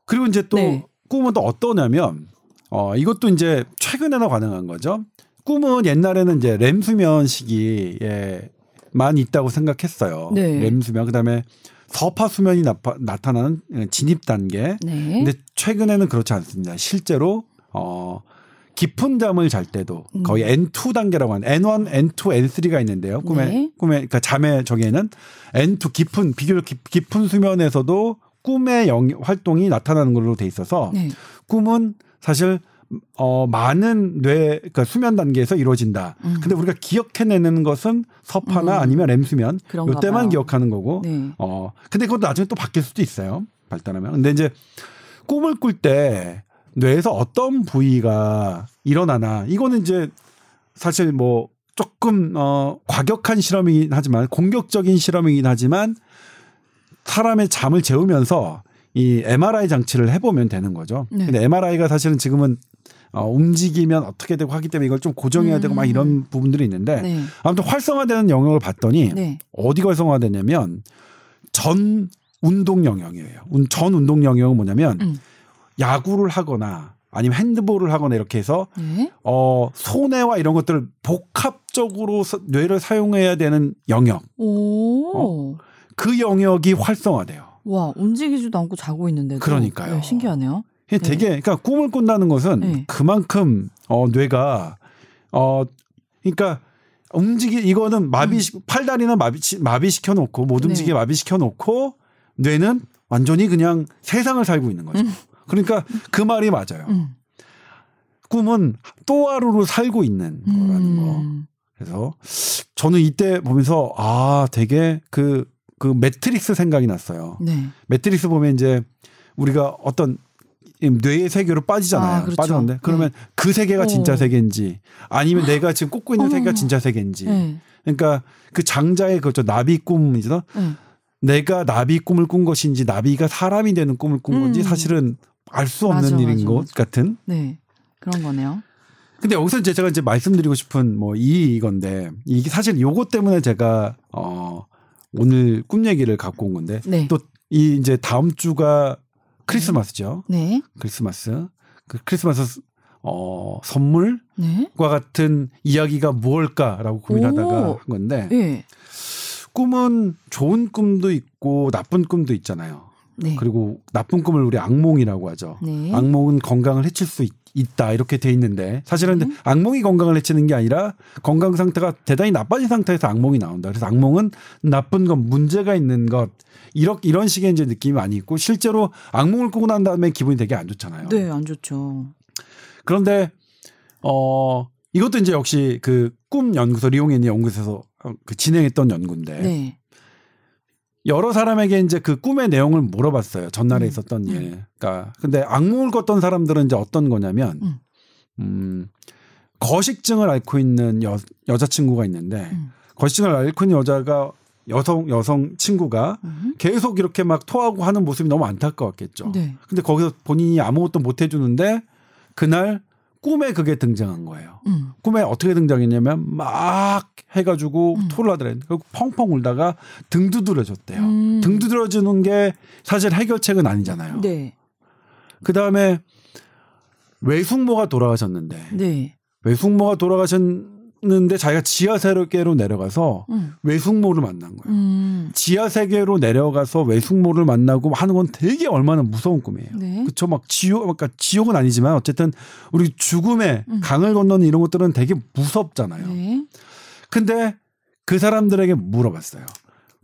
[0.04, 0.84] 그리고 이제 또 네.
[1.08, 2.28] 꿈은 또 어떠냐면
[2.70, 5.06] 어 이것도 이제 최근에나 가능한 거죠.
[5.46, 8.50] 꿈은 옛날에는 이제 렘 수면 시기에만
[9.16, 10.32] 있다고 생각했어요.
[10.34, 10.60] 네.
[10.60, 11.44] 렘 수면 그다음에
[11.92, 14.78] 서파 수면이 나파, 나타나는 진입 단계.
[14.82, 15.24] 네.
[15.24, 16.78] 근데 최근에는 그렇지 않습니다.
[16.78, 18.22] 실제로 어
[18.76, 20.24] 깊은 잠을 잘 때도 음.
[20.24, 23.22] 거의 N2 단계라고 하는 N1, N2, N3가 있는데요.
[23.22, 23.72] 꿈에 네.
[23.78, 25.10] 꿈에 그러니까 잠의 정의는
[25.54, 31.10] N2 깊은 비교적 깊, 깊은 수면에서도 꿈의 영, 활동이 나타나는 걸로 돼 있어서 네.
[31.48, 32.60] 꿈은 사실
[33.18, 36.16] 어 많은 뇌 그러니까 수면 단계에서 이루어진다.
[36.24, 36.38] 음.
[36.42, 38.82] 근데 우리가 기억해내는 것은 서파나 음.
[38.82, 40.30] 아니면 렘 수면 그런가 요때만 봐요.
[40.30, 41.32] 기억하는 거고 네.
[41.38, 43.46] 어, 근데 그것도 나중에 또 바뀔 수도 있어요.
[43.70, 44.14] 발달하면.
[44.14, 44.50] 근데 이제
[45.28, 50.10] 꿈을 꿀 때 뇌에서 어떤 부위가 일어나나 이거는 이제
[50.74, 55.96] 사실 뭐 조금 어 과격한 실험이긴 하지만 공격적인 실험이긴 하지만
[57.06, 61.08] 사람의 잠을 재우면서 이 MRI 장치를 해보면 되는 거죠.
[61.12, 61.26] 네.
[61.26, 62.58] 근데 MRI가 사실은 지금은
[63.12, 65.90] 어, 움직이면 어떻게 되고 하기 때문에 이걸 좀 고정해야 되고 막 음.
[65.90, 67.20] 이런 부분들이 있는데 네.
[67.44, 69.40] 아무튼 활성화되는 영역을 봤더니 네.
[69.52, 70.84] 어디 활성화되냐면
[71.52, 72.10] 전
[72.42, 73.42] 운동 영역이에요.
[73.50, 75.20] 운- 전 운동 영역은 뭐냐면 음.
[75.80, 79.12] 야구를 하거나 아니면 핸드볼을 하거나 이렇게 해서 네.
[79.24, 84.22] 어 손해와 이런 것들을 복합적으로 서- 뇌를 사용해야 되는 영역.
[84.38, 85.58] 오.
[85.96, 87.44] 그 영역이 활성화돼요.
[87.66, 89.40] 와, 움직이지도 않고 자고 있는데도.
[89.42, 89.96] 그러니까요.
[89.96, 90.64] 네, 신기하네요.
[90.90, 92.84] 이게 되게 그러니까 꿈을 꾼다는 것은 네.
[92.88, 94.78] 그만큼 어 뇌가
[95.32, 95.64] 어
[96.22, 96.60] 그러니까
[97.14, 100.60] 움직이 이거는 마비 시 팔다리는 마비 마비 시켜 놓고 못 음.
[100.60, 100.68] 네.
[100.70, 101.96] 움직이게 마비 시켜 놓고
[102.36, 105.04] 뇌는 완전히 그냥 세상을 살고 있는 거죠.
[105.48, 106.86] 그러니까 그 말이 맞아요.
[106.90, 107.16] 음.
[108.30, 108.76] 꿈은
[109.06, 111.20] 또 하루를 살고 있는 거라는 거.
[111.20, 111.48] 음.
[111.76, 112.14] 그래서
[112.76, 117.38] 저는 이때 보면서 아 되게 그그 매트릭스 생각이 났어요.
[117.42, 117.70] 네.
[117.88, 118.82] 매트릭스 보면 이제
[119.36, 120.18] 우리가 어떤 이
[120.82, 122.16] 뇌의 세계로 빠지잖아요.
[122.18, 122.36] 아, 그렇죠.
[122.38, 124.16] 빠졌는데 그러면 그 세계가 진짜 오.
[124.16, 126.36] 세계인지 아니면 내가 지금 꽂고 있는 어머.
[126.36, 127.26] 세계가 진짜 세계인지.
[127.26, 127.60] 네.
[127.84, 130.44] 그러니까 그 장자의 그저 나비 꿈이죠.
[130.56, 130.72] 네.
[131.22, 134.64] 내가 나비 꿈을 꾼 것인지 나비가 사람이 되는 꿈을 꾼 건지 음.
[134.64, 135.18] 사실은
[135.52, 136.74] 알 수 없는 맞아, 일인 맞아, 것 맞아.
[136.76, 137.18] 같은.
[137.26, 137.58] 네.
[138.00, 138.62] 그런 거네요.
[139.20, 143.98] 근데 여기서 이제 제가 이제 말씀드리고 싶은 뭐 이 이건데 이게 사실 요것 때문에 제가
[144.14, 144.66] 어
[145.14, 147.08] 오늘 꿈 얘기를 갖고 온 건데 네.
[147.10, 148.96] 또이 이제 다음 주가
[149.50, 150.24] 크리스마스죠.
[150.28, 150.62] 네.
[150.80, 151.48] 크리스마스.
[151.88, 152.62] 그 크리스마스
[153.02, 154.70] 어 선물과 네.
[154.78, 157.74] 같은 이야기가 무엇일까라고 고민하다가 오.
[157.74, 158.66] 한 건데 예.
[159.54, 162.90] 꿈은 좋은 꿈도 있고 나쁜 꿈도 있잖아요.
[163.16, 163.36] 네.
[163.36, 165.58] 그리고 나쁜 꿈을 우리 악몽이라고 하죠.
[165.62, 165.94] 네.
[165.94, 167.34] 악몽은 건강을 해칠 수 있,
[167.76, 169.28] 다 이렇게 돼 있는데 사실은 네.
[169.44, 173.70] 악몽이 건강을 해치는 게 아니라 건강 상태가 대단히 나빠진 상태에서 악몽이 나온다.
[173.70, 174.32] 그래서 악몽은
[174.62, 176.30] 나쁜 것, 문제가 있는 것
[176.74, 180.68] 이렇게 이런 식의 이제 느낌이 많이 있고 실제로 악몽을 꾸고 난 다음에 기분이 되게 안
[180.68, 181.10] 좋잖아요.
[181.10, 182.08] 네, 안 좋죠.
[182.86, 183.32] 그런데
[184.02, 189.79] 어 이것도 이제 역시 그 꿈 연구소 리옹앤 연구소에서 어, 그 진행했던 연구인데 네.
[191.06, 193.50] 여러 사람에게 이제 그 꿈의 내용을 물어봤어요.
[193.50, 193.88] 전날에 음.
[193.88, 194.64] 있었던 일.
[194.78, 197.80] 그러니까 근데 악몽을 꿨던 사람들은 이제 어떤 거냐면 음.
[198.40, 198.88] 음,
[199.60, 202.72] 거식증을 앓고 있는 여, 여자친구가 있는데 음.
[202.96, 204.32] 거식증을 앓고 있는 여자가
[204.68, 206.54] 여성 여성 친구가 음.
[206.58, 209.32] 계속 이렇게 막 토하고 하는 모습이 너무 안타까웠겠죠.
[209.32, 209.56] 네.
[209.68, 211.82] 근데 거기서 본인이 아무것도 못 해주는데
[212.36, 212.82] 그날
[213.22, 214.62] 꿈에 그게 등장한 거예요.
[214.68, 214.92] 음.
[215.02, 218.08] 꿈에 어떻게 등장했냐면 막 해가지고 음.
[218.10, 218.56] 토를 하더래.
[218.68, 219.76] 그리고 펑펑 울다가
[220.10, 221.00] 등 두드려졌대요.
[221.02, 221.42] 음.
[221.42, 222.54] 등 두드려주는 게
[222.84, 224.22] 사실 해결책은 아니잖아요.
[224.22, 224.56] 네.
[225.44, 226.00] 그 다음에
[227.22, 229.16] 외숙모가 돌아가셨는데 네.
[229.44, 230.42] 외숙모가 돌아가셨
[231.02, 233.54] 는데 자기가 지하 세계로 내려가서 음.
[233.64, 234.76] 외숙모를 만난 거예요.
[234.78, 235.32] 음.
[235.34, 239.70] 지하 세계로 내려가서 외숙모를 만나고 하는 건 되게 얼마나 무서운 꿈이에요.
[239.76, 240.04] 네.
[240.04, 242.34] 그쵸 막 지옥 그러니까 지옥은 아니지만 어쨌든
[242.74, 243.80] 우리 죽음의 음.
[243.82, 246.08] 강을 건너는 이런 것들은 되게 무섭잖아요.
[246.08, 246.46] 네.
[247.10, 247.56] 근데
[248.06, 249.46] 그 사람들에게 물어봤어요.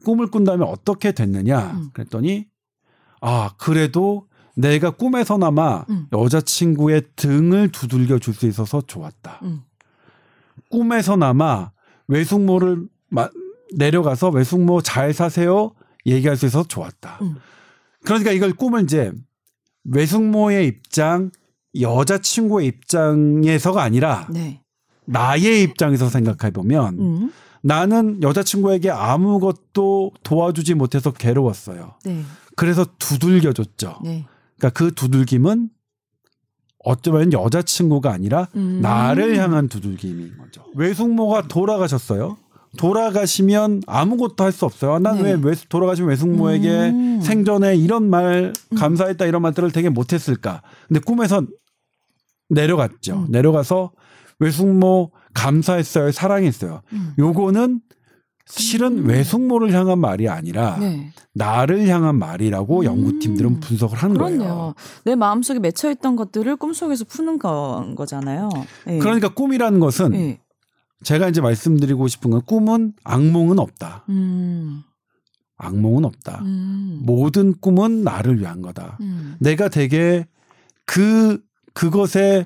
[0.06, 1.72] 꿈을 꾼 다음에 어떻게 됐느냐?
[1.76, 1.90] 음.
[1.92, 2.46] 그랬더니
[3.20, 6.08] 아 그래도 내가 꿈에서나마 음.
[6.14, 9.42] 여자친구의 등을 두들겨 줄 수 있어서 좋았다.
[10.66, 10.70] 음.
[10.72, 11.72] 꿈에서나마
[12.08, 13.30] 외숙모를 마-
[13.76, 15.72] 내려가서 외숙모 잘 사세요
[16.06, 17.20] 얘기할 수 있어서 좋았다.
[17.22, 17.36] 음.
[18.04, 19.12] 그러니까 이걸 꿈을 이제
[19.86, 21.32] 외숙모의 입장,
[21.80, 24.62] 여자친구의 입장에서가 아니라 네.
[25.06, 27.32] 나의 입장에서 생각해 보면 음.
[27.62, 31.96] 나는 여자친구에게 아무것도 도와주지 못해서 괴로웠어요.
[32.06, 32.22] 네.
[32.56, 34.00] 그래서 두들겨줬죠.
[34.04, 34.26] 네.
[34.58, 35.70] 그러니까 그 두들김은
[36.86, 38.80] 어쩌면 여자친구가 아니라 음.
[38.82, 40.64] 나를 향한 두들김인 거죠.
[40.76, 42.38] 외숙모가 돌아가셨어요.
[42.78, 45.00] 돌아가시면 아무것도 할 수 없어요.
[45.00, 45.54] 난왜 네.
[45.70, 47.22] 돌아가신 외숙모에게 음.
[47.22, 50.62] 생전에 이런 말 감사했다 이런 말들을 되게 못했을까.
[50.88, 51.42] 근데 꿈에서
[52.50, 53.26] 내려갔죠.
[53.28, 53.32] 음.
[53.32, 53.92] 내려가서
[54.40, 56.12] 외숙모 감사했어요.
[56.12, 56.82] 사랑했어요.
[56.94, 57.14] 음.
[57.18, 57.82] 요거는
[58.48, 61.12] 실은 외숙모를 향한 말이 아니라 네.
[61.34, 62.86] 나를 향한 말이라고 음.
[62.86, 64.38] 연구팀들은 분석을 하는 거예요.
[64.38, 64.76] 그렇네요.
[65.04, 68.50] 내 마음속에 맺혀 있던 것들을 꿈속에서 푸는 거, 거잖아요.
[68.86, 69.00] 네.
[69.00, 70.40] 그러니까 꿈이라는 것은 네.
[71.04, 74.06] 제가 이제 말씀드리고 싶은 건 꿈은 악몽은 없다.
[74.10, 74.84] 음.
[75.58, 76.42] 악몽은 없다.
[76.44, 77.02] 음.
[77.04, 78.98] 모든 꿈은 나를 위한 거다.
[79.02, 79.36] 음.
[79.40, 80.28] 내가 되게
[80.86, 81.42] 그
[81.74, 82.46] 그것에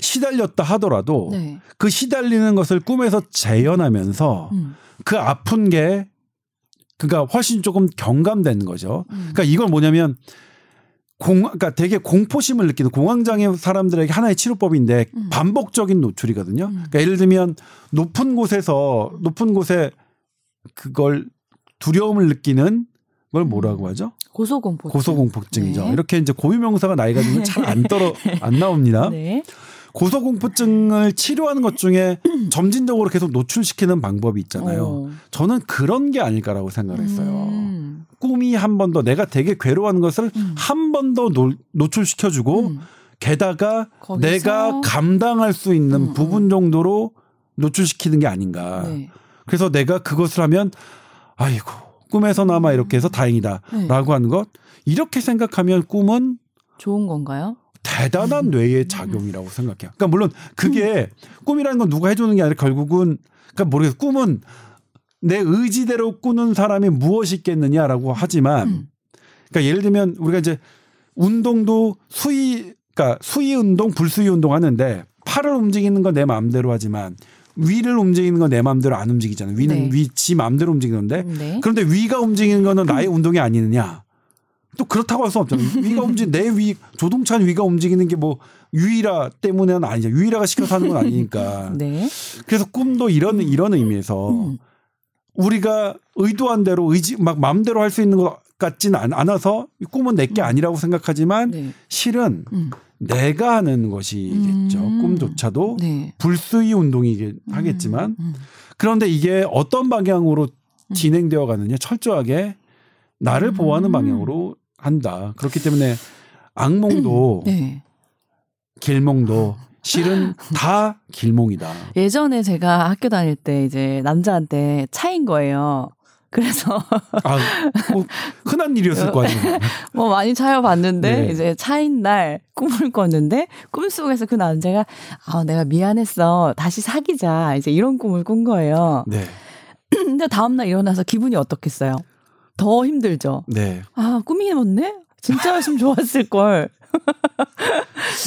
[0.00, 1.58] 시달렸다 하더라도 네.
[1.76, 4.76] 그 시달리는 것을 꿈에서 재현하면서 음.
[5.04, 6.08] 그 아픈 게
[6.98, 9.04] 그가 훨씬 조금 경감되는 거죠.
[9.10, 9.30] 음.
[9.32, 10.16] 그러니까 이걸 뭐냐면
[11.18, 15.28] 공 그러니까 되게 공포심을 느끼는 공황장애 사람들에게 하나의 치료법인데 음.
[15.30, 16.66] 반복적인 노출이거든요.
[16.66, 16.72] 음.
[16.72, 17.56] 그러니까 예를 들면
[17.90, 19.90] 높은 곳에서 높은 곳에
[20.74, 21.26] 그걸
[21.80, 22.86] 두려움을 느끼는
[23.32, 24.12] 걸 뭐라고 하죠?
[24.32, 24.90] 고소공포증.
[24.92, 25.84] 고소공포증이죠.
[25.86, 25.92] 네.
[25.92, 29.08] 이렇게 이제 고유명사가 나이가 들면 잘 안 떨어 안 나옵니다.
[29.10, 29.42] 네.
[29.98, 32.18] 고소공포증을 치료하는 것 중에
[32.50, 34.86] 점진적으로 계속 노출시키는 방법이 있잖아요.
[34.86, 35.10] 어.
[35.30, 37.48] 저는 그런 게 아닐까라고 생각을 했어요.
[37.50, 38.06] 음.
[38.20, 40.54] 꿈이 한 번 더 내가 되게 괴로워하는 것을 음.
[40.56, 41.28] 한번 더
[41.72, 42.80] 노출시켜주고 음.
[43.20, 47.12] 게다가 거기서- 내가 감당할 수 있는 음, 부분 정도로
[47.56, 48.82] 노출시키는 게 아닌가.
[48.86, 49.10] 네.
[49.46, 50.70] 그래서 내가 그것을 하면
[51.36, 51.70] 아이고
[52.10, 53.62] 꿈에서나마 이렇게 해서 다행이다라고
[54.06, 54.12] 네.
[54.12, 54.48] 하는 것
[54.84, 56.38] 이렇게 생각하면 꿈은
[56.78, 57.56] 좋은 건가요?
[57.88, 59.92] 대단한 뇌의 작용이라고 생각해요.
[59.96, 61.08] 그러니까 물론 그게
[61.44, 63.18] 꿈이라는 건 누가 해주는 게 아니라 결국은
[63.54, 63.96] 그러니까 모르겠어.
[63.96, 64.40] 꿈은
[65.20, 68.88] 내 의지대로 꾸는 사람이 무엇이 있겠느냐라고 하지만 음.
[69.50, 70.58] 그러니까 예를 들면 우리가 이제
[71.14, 77.16] 운동도 수위 그러니까 수위 운동, 불수위 운동 하는데 팔을 움직이는 건 내 마음대로 하지만
[77.56, 79.56] 위를 움직이는 건 내 마음대로 안 움직이잖아요.
[79.56, 79.90] 위는 네.
[79.92, 81.60] 위지 마음대로 움직이는데 네.
[81.62, 84.04] 그런데 위가 움직이는 거는 나의 운동이 아니느냐?
[84.78, 85.66] 또 그렇다고 할 수 없잖아요.
[85.82, 88.38] 위가 움직 내 위 조동찬 위가 움직이는 게 뭐
[88.74, 90.08] 유일아 때문에는 아니죠.
[90.10, 91.72] 유일아가 시켜서 하는 건 아니니까.
[91.76, 92.08] 네.
[92.46, 94.58] 그래서 꿈도 이런 이런 의미에서 음.
[95.34, 100.42] 우리가 의도한 대로 의지 막 마음대로 할 수 있는 것 같지는 않- 않아서 꿈은 내게
[100.42, 101.72] 아니라고 생각하지만 네.
[101.88, 102.70] 실은 음.
[102.98, 104.78] 내가 하는 것이겠죠.
[104.78, 105.00] 음.
[105.02, 106.12] 꿈조차도 네.
[106.18, 108.34] 불수의 운동이 하겠지만 음.
[108.76, 110.48] 그런데 이게 어떤 방향으로
[110.94, 112.56] 진행되어 가느냐 철저하게
[113.20, 113.54] 나를 음.
[113.54, 115.34] 보호하는 방향으로 한다.
[115.36, 115.96] 그렇기 때문에
[116.54, 117.82] 악몽도 네.
[118.80, 121.70] 길몽도 실은 다 길몽이다.
[121.96, 125.90] 예전에 제가 학교 다닐 때 이제 남자한테 차인 거예요.
[126.30, 126.76] 그래서
[127.24, 127.38] 아,
[127.92, 128.04] 뭐
[128.44, 129.58] 흔한 일이었을 거 아니에요.
[129.94, 131.32] 뭐 많이 차여봤는데 네.
[131.32, 134.84] 이제 차인 날 꿈을 꿨는데 꿈속에서 그 남자가
[135.24, 139.04] 아 내가 미안했어 다시 사귀자 이제 이런 꿈을 꾼 거예요.
[139.06, 139.24] 네,
[139.90, 141.96] 근데 다음 날 일어나서 기분이 어떻겠어요?
[142.58, 143.44] 더 힘들죠.
[143.46, 143.80] 네.
[143.94, 144.94] 아 꿈이 맞네?
[145.22, 146.68] 진짜였으면 좋았을 걸.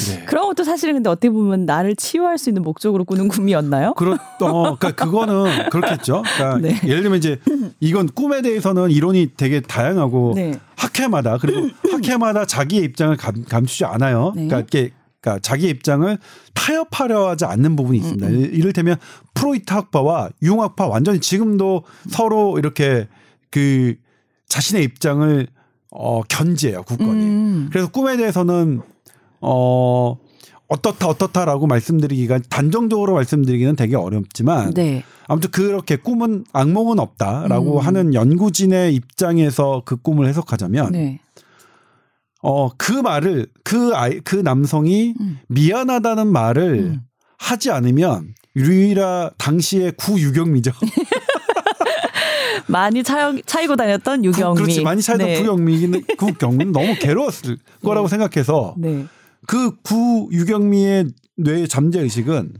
[0.08, 0.24] 네.
[0.24, 3.94] 그런 것도 사실은 근데 어떻게 보면 나를 치유할 수 있는 목적으로 꾸는 꿈이었나요?
[3.94, 6.22] 그렇, 어, 그러니까 그거는 그렇겠죠.
[6.34, 6.80] 그러니까 네.
[6.84, 7.38] 예를 들면 이제
[7.80, 10.58] 이건 꿈에 대해서는 이론이 되게 다양하고 네.
[10.76, 14.32] 학회마다 그리고 학회마다 자기의 입장을 감, 감추지 않아요.
[14.34, 14.46] 네.
[14.46, 16.18] 그러니까 이게 그러니까 자기 입장을
[16.54, 18.26] 타협하려 하지 않는 부분이 있습니다.
[18.26, 18.96] 음, 이를테면
[19.34, 23.08] 프로이트 학파와 융학파 완전히 지금도 서로 이렇게
[23.50, 23.94] 그
[24.52, 25.46] 자신의 입장을
[25.90, 27.24] 어 견지해요 굳건히.
[27.24, 27.68] 음.
[27.72, 28.82] 그래서 꿈에 대해서는
[29.40, 30.18] 어
[30.68, 35.04] 어떻다 어떻다라고 말씀드리기가 단정적으로 말씀드리기는 되게 어렵지만 네.
[35.26, 37.86] 아무튼 그렇게 꿈은 악몽은 없다라고 음.
[37.86, 41.20] 하는 연구진의 입장에서 그 꿈을 해석하자면 네.
[42.42, 45.38] 어그 말을 그 아이 그 남성이 음.
[45.48, 47.00] 미안하다는 말을 음.
[47.38, 50.72] 하지 않으면 유일하 당시의 구유경미죠.
[52.66, 54.60] 많이 차, 차이고 다녔던 유경미.
[54.60, 55.38] 그렇지 많이 차이던 네.
[55.38, 59.06] 구경미는 구경미는 너무 괴로웠을 거라고 생각해서 네.
[59.46, 61.06] 그 구 유경미의
[61.36, 62.52] 뇌의 잠재 의식은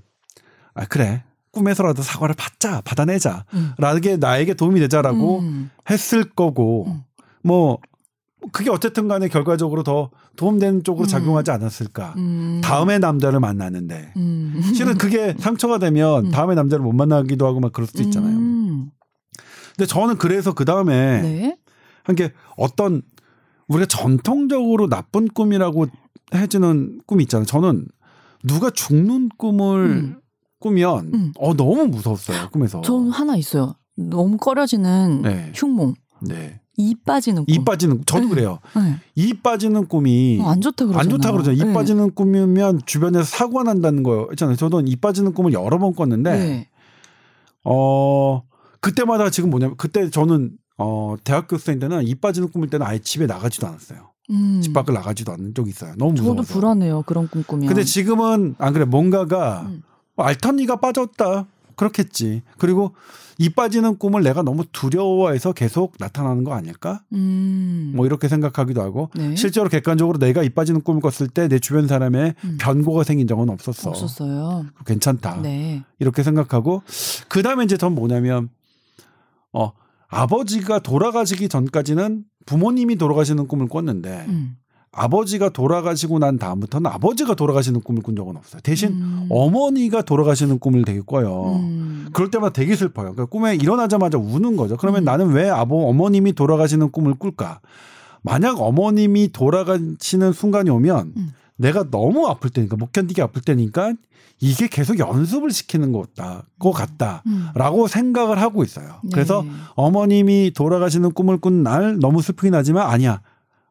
[0.75, 1.23] 아 그래
[1.53, 3.73] 꿈에서라도 사과를 받자 받아내자 음.
[3.79, 5.71] 라게 나에게 도움이 되자라고 음.
[5.91, 7.03] 했을 거고 음.
[7.45, 7.79] 뭐
[8.51, 11.07] 그게 어쨌든 간에 결과적으로 더 도움되는 쪽으로 음.
[11.07, 12.61] 작용하지 않았을까 음.
[12.65, 14.61] 다음에 남자를 만나는데 음.
[14.75, 16.31] 실은 그게 상처가 되면 음.
[16.33, 18.62] 다음에 남자를 못 만나기도 하고 막 그럴 수도 있잖아요 음.
[19.77, 21.57] 근데 저는 그래서 그 다음에 네.
[22.05, 23.03] 한게 어떤
[23.69, 25.87] 우리가 전통적으로 나쁜 꿈이라고
[26.35, 27.47] 해주는 꿈이 있잖아요.
[27.47, 27.87] 저는
[28.45, 30.17] 누가 죽는 꿈을 음.
[30.59, 31.33] 꾸면 음.
[31.39, 32.81] 어 너무 무서웠어요 꿈에서.
[32.83, 33.75] 전 하나 있어요.
[33.97, 35.53] 너무 꺼려지는 네.
[35.55, 35.95] 흉몽.
[36.21, 36.61] 네.
[36.77, 37.55] 이 빠지는 꿈.
[37.55, 38.29] 이 빠지는 저도 네.
[38.31, 38.59] 그래요.
[38.77, 38.97] 네.
[39.15, 41.01] 이 빠지는 꿈이 어, 안 좋다 그러잖아요.
[41.01, 41.53] 안 좋다 그러죠.
[41.53, 41.73] 이 네.
[41.73, 44.57] 빠지는 꿈이면 주변에서 사고가 난다는 거 있잖아요.
[44.57, 46.69] 저도 이 빠지는 꿈을 여러 번 꿨는데 네.
[47.65, 48.43] 어
[48.83, 53.67] 그때마다 지금 뭐냐면 그때 저는 어 대학교생 때는 이 빠지는 꿈일 때는 아예 집에 나가지도
[53.67, 54.11] 않았어요.
[54.31, 54.61] 음.
[54.63, 55.95] 집 밖을 나가지도 않는 적이 있어요.
[55.97, 56.43] 너무 무서워서.
[56.43, 57.03] 저도 불안해요.
[57.03, 57.67] 그런 꿈 꾸면.
[57.69, 59.83] 근데 지금은 안 그래 뭔가가 음.
[60.17, 62.95] 알턴니가 빠졌다 그렇겠지 그리고
[63.39, 67.93] 이 빠지는 꿈을 내가 너무 두려워해서 계속 나타나는 거 아닐까 음.
[67.97, 69.35] 뭐 이렇게 생각하기도 하고 네.
[69.37, 72.59] 실제로 객관적으로 내가 이 빠지는 꿈을 꿨을 때 내 주변 사람의 음.
[72.61, 74.67] 변고가 생긴 적은 없었어 없었어요.
[74.87, 75.83] 괜찮다 네.
[75.99, 76.83] 이렇게 생각하고
[77.29, 78.51] 그 다음에 이제 전 뭐냐면
[79.53, 79.73] 어
[80.09, 84.57] 아버지가 돌아가시기 전까지는 부모님이 돌아가시는 꿈을 꿨는데 음.
[84.93, 88.61] 아버지가 돌아가시고 난 다음부터는 아버지가 돌아가시는 꿈을 꾼 적은 없어요.
[88.63, 89.27] 대신 음.
[89.31, 91.57] 어머니가 돌아가시는 꿈을 되게 꿔요.
[91.57, 92.09] 음.
[92.13, 93.15] 그럴 때마다 되게 슬퍼요.
[93.15, 94.77] 그러니까 꿈에 일어나자마자 우는 거죠.
[94.77, 95.05] 그러면 음.
[95.07, 97.61] 나는 왜 아버 어머님이 돌아가시는 꿈을 꿀까?
[98.21, 101.33] 만약 어머님이 돌아가시는 순간이 오면 음.
[101.63, 103.95] 내가 너무 아플 때니까 못 견디게 아플 때니까
[104.41, 106.09] 이게 계속 연습을 시키는 것
[106.75, 107.23] 같다.
[107.27, 107.49] 음.
[107.55, 108.99] 라고 생각을 하고 있어요.
[109.05, 109.11] 네.
[109.13, 109.45] 그래서
[109.77, 113.21] 어머님이 돌아가시는 꿈을 꾼 날 너무 슬프긴 하지만 아니야.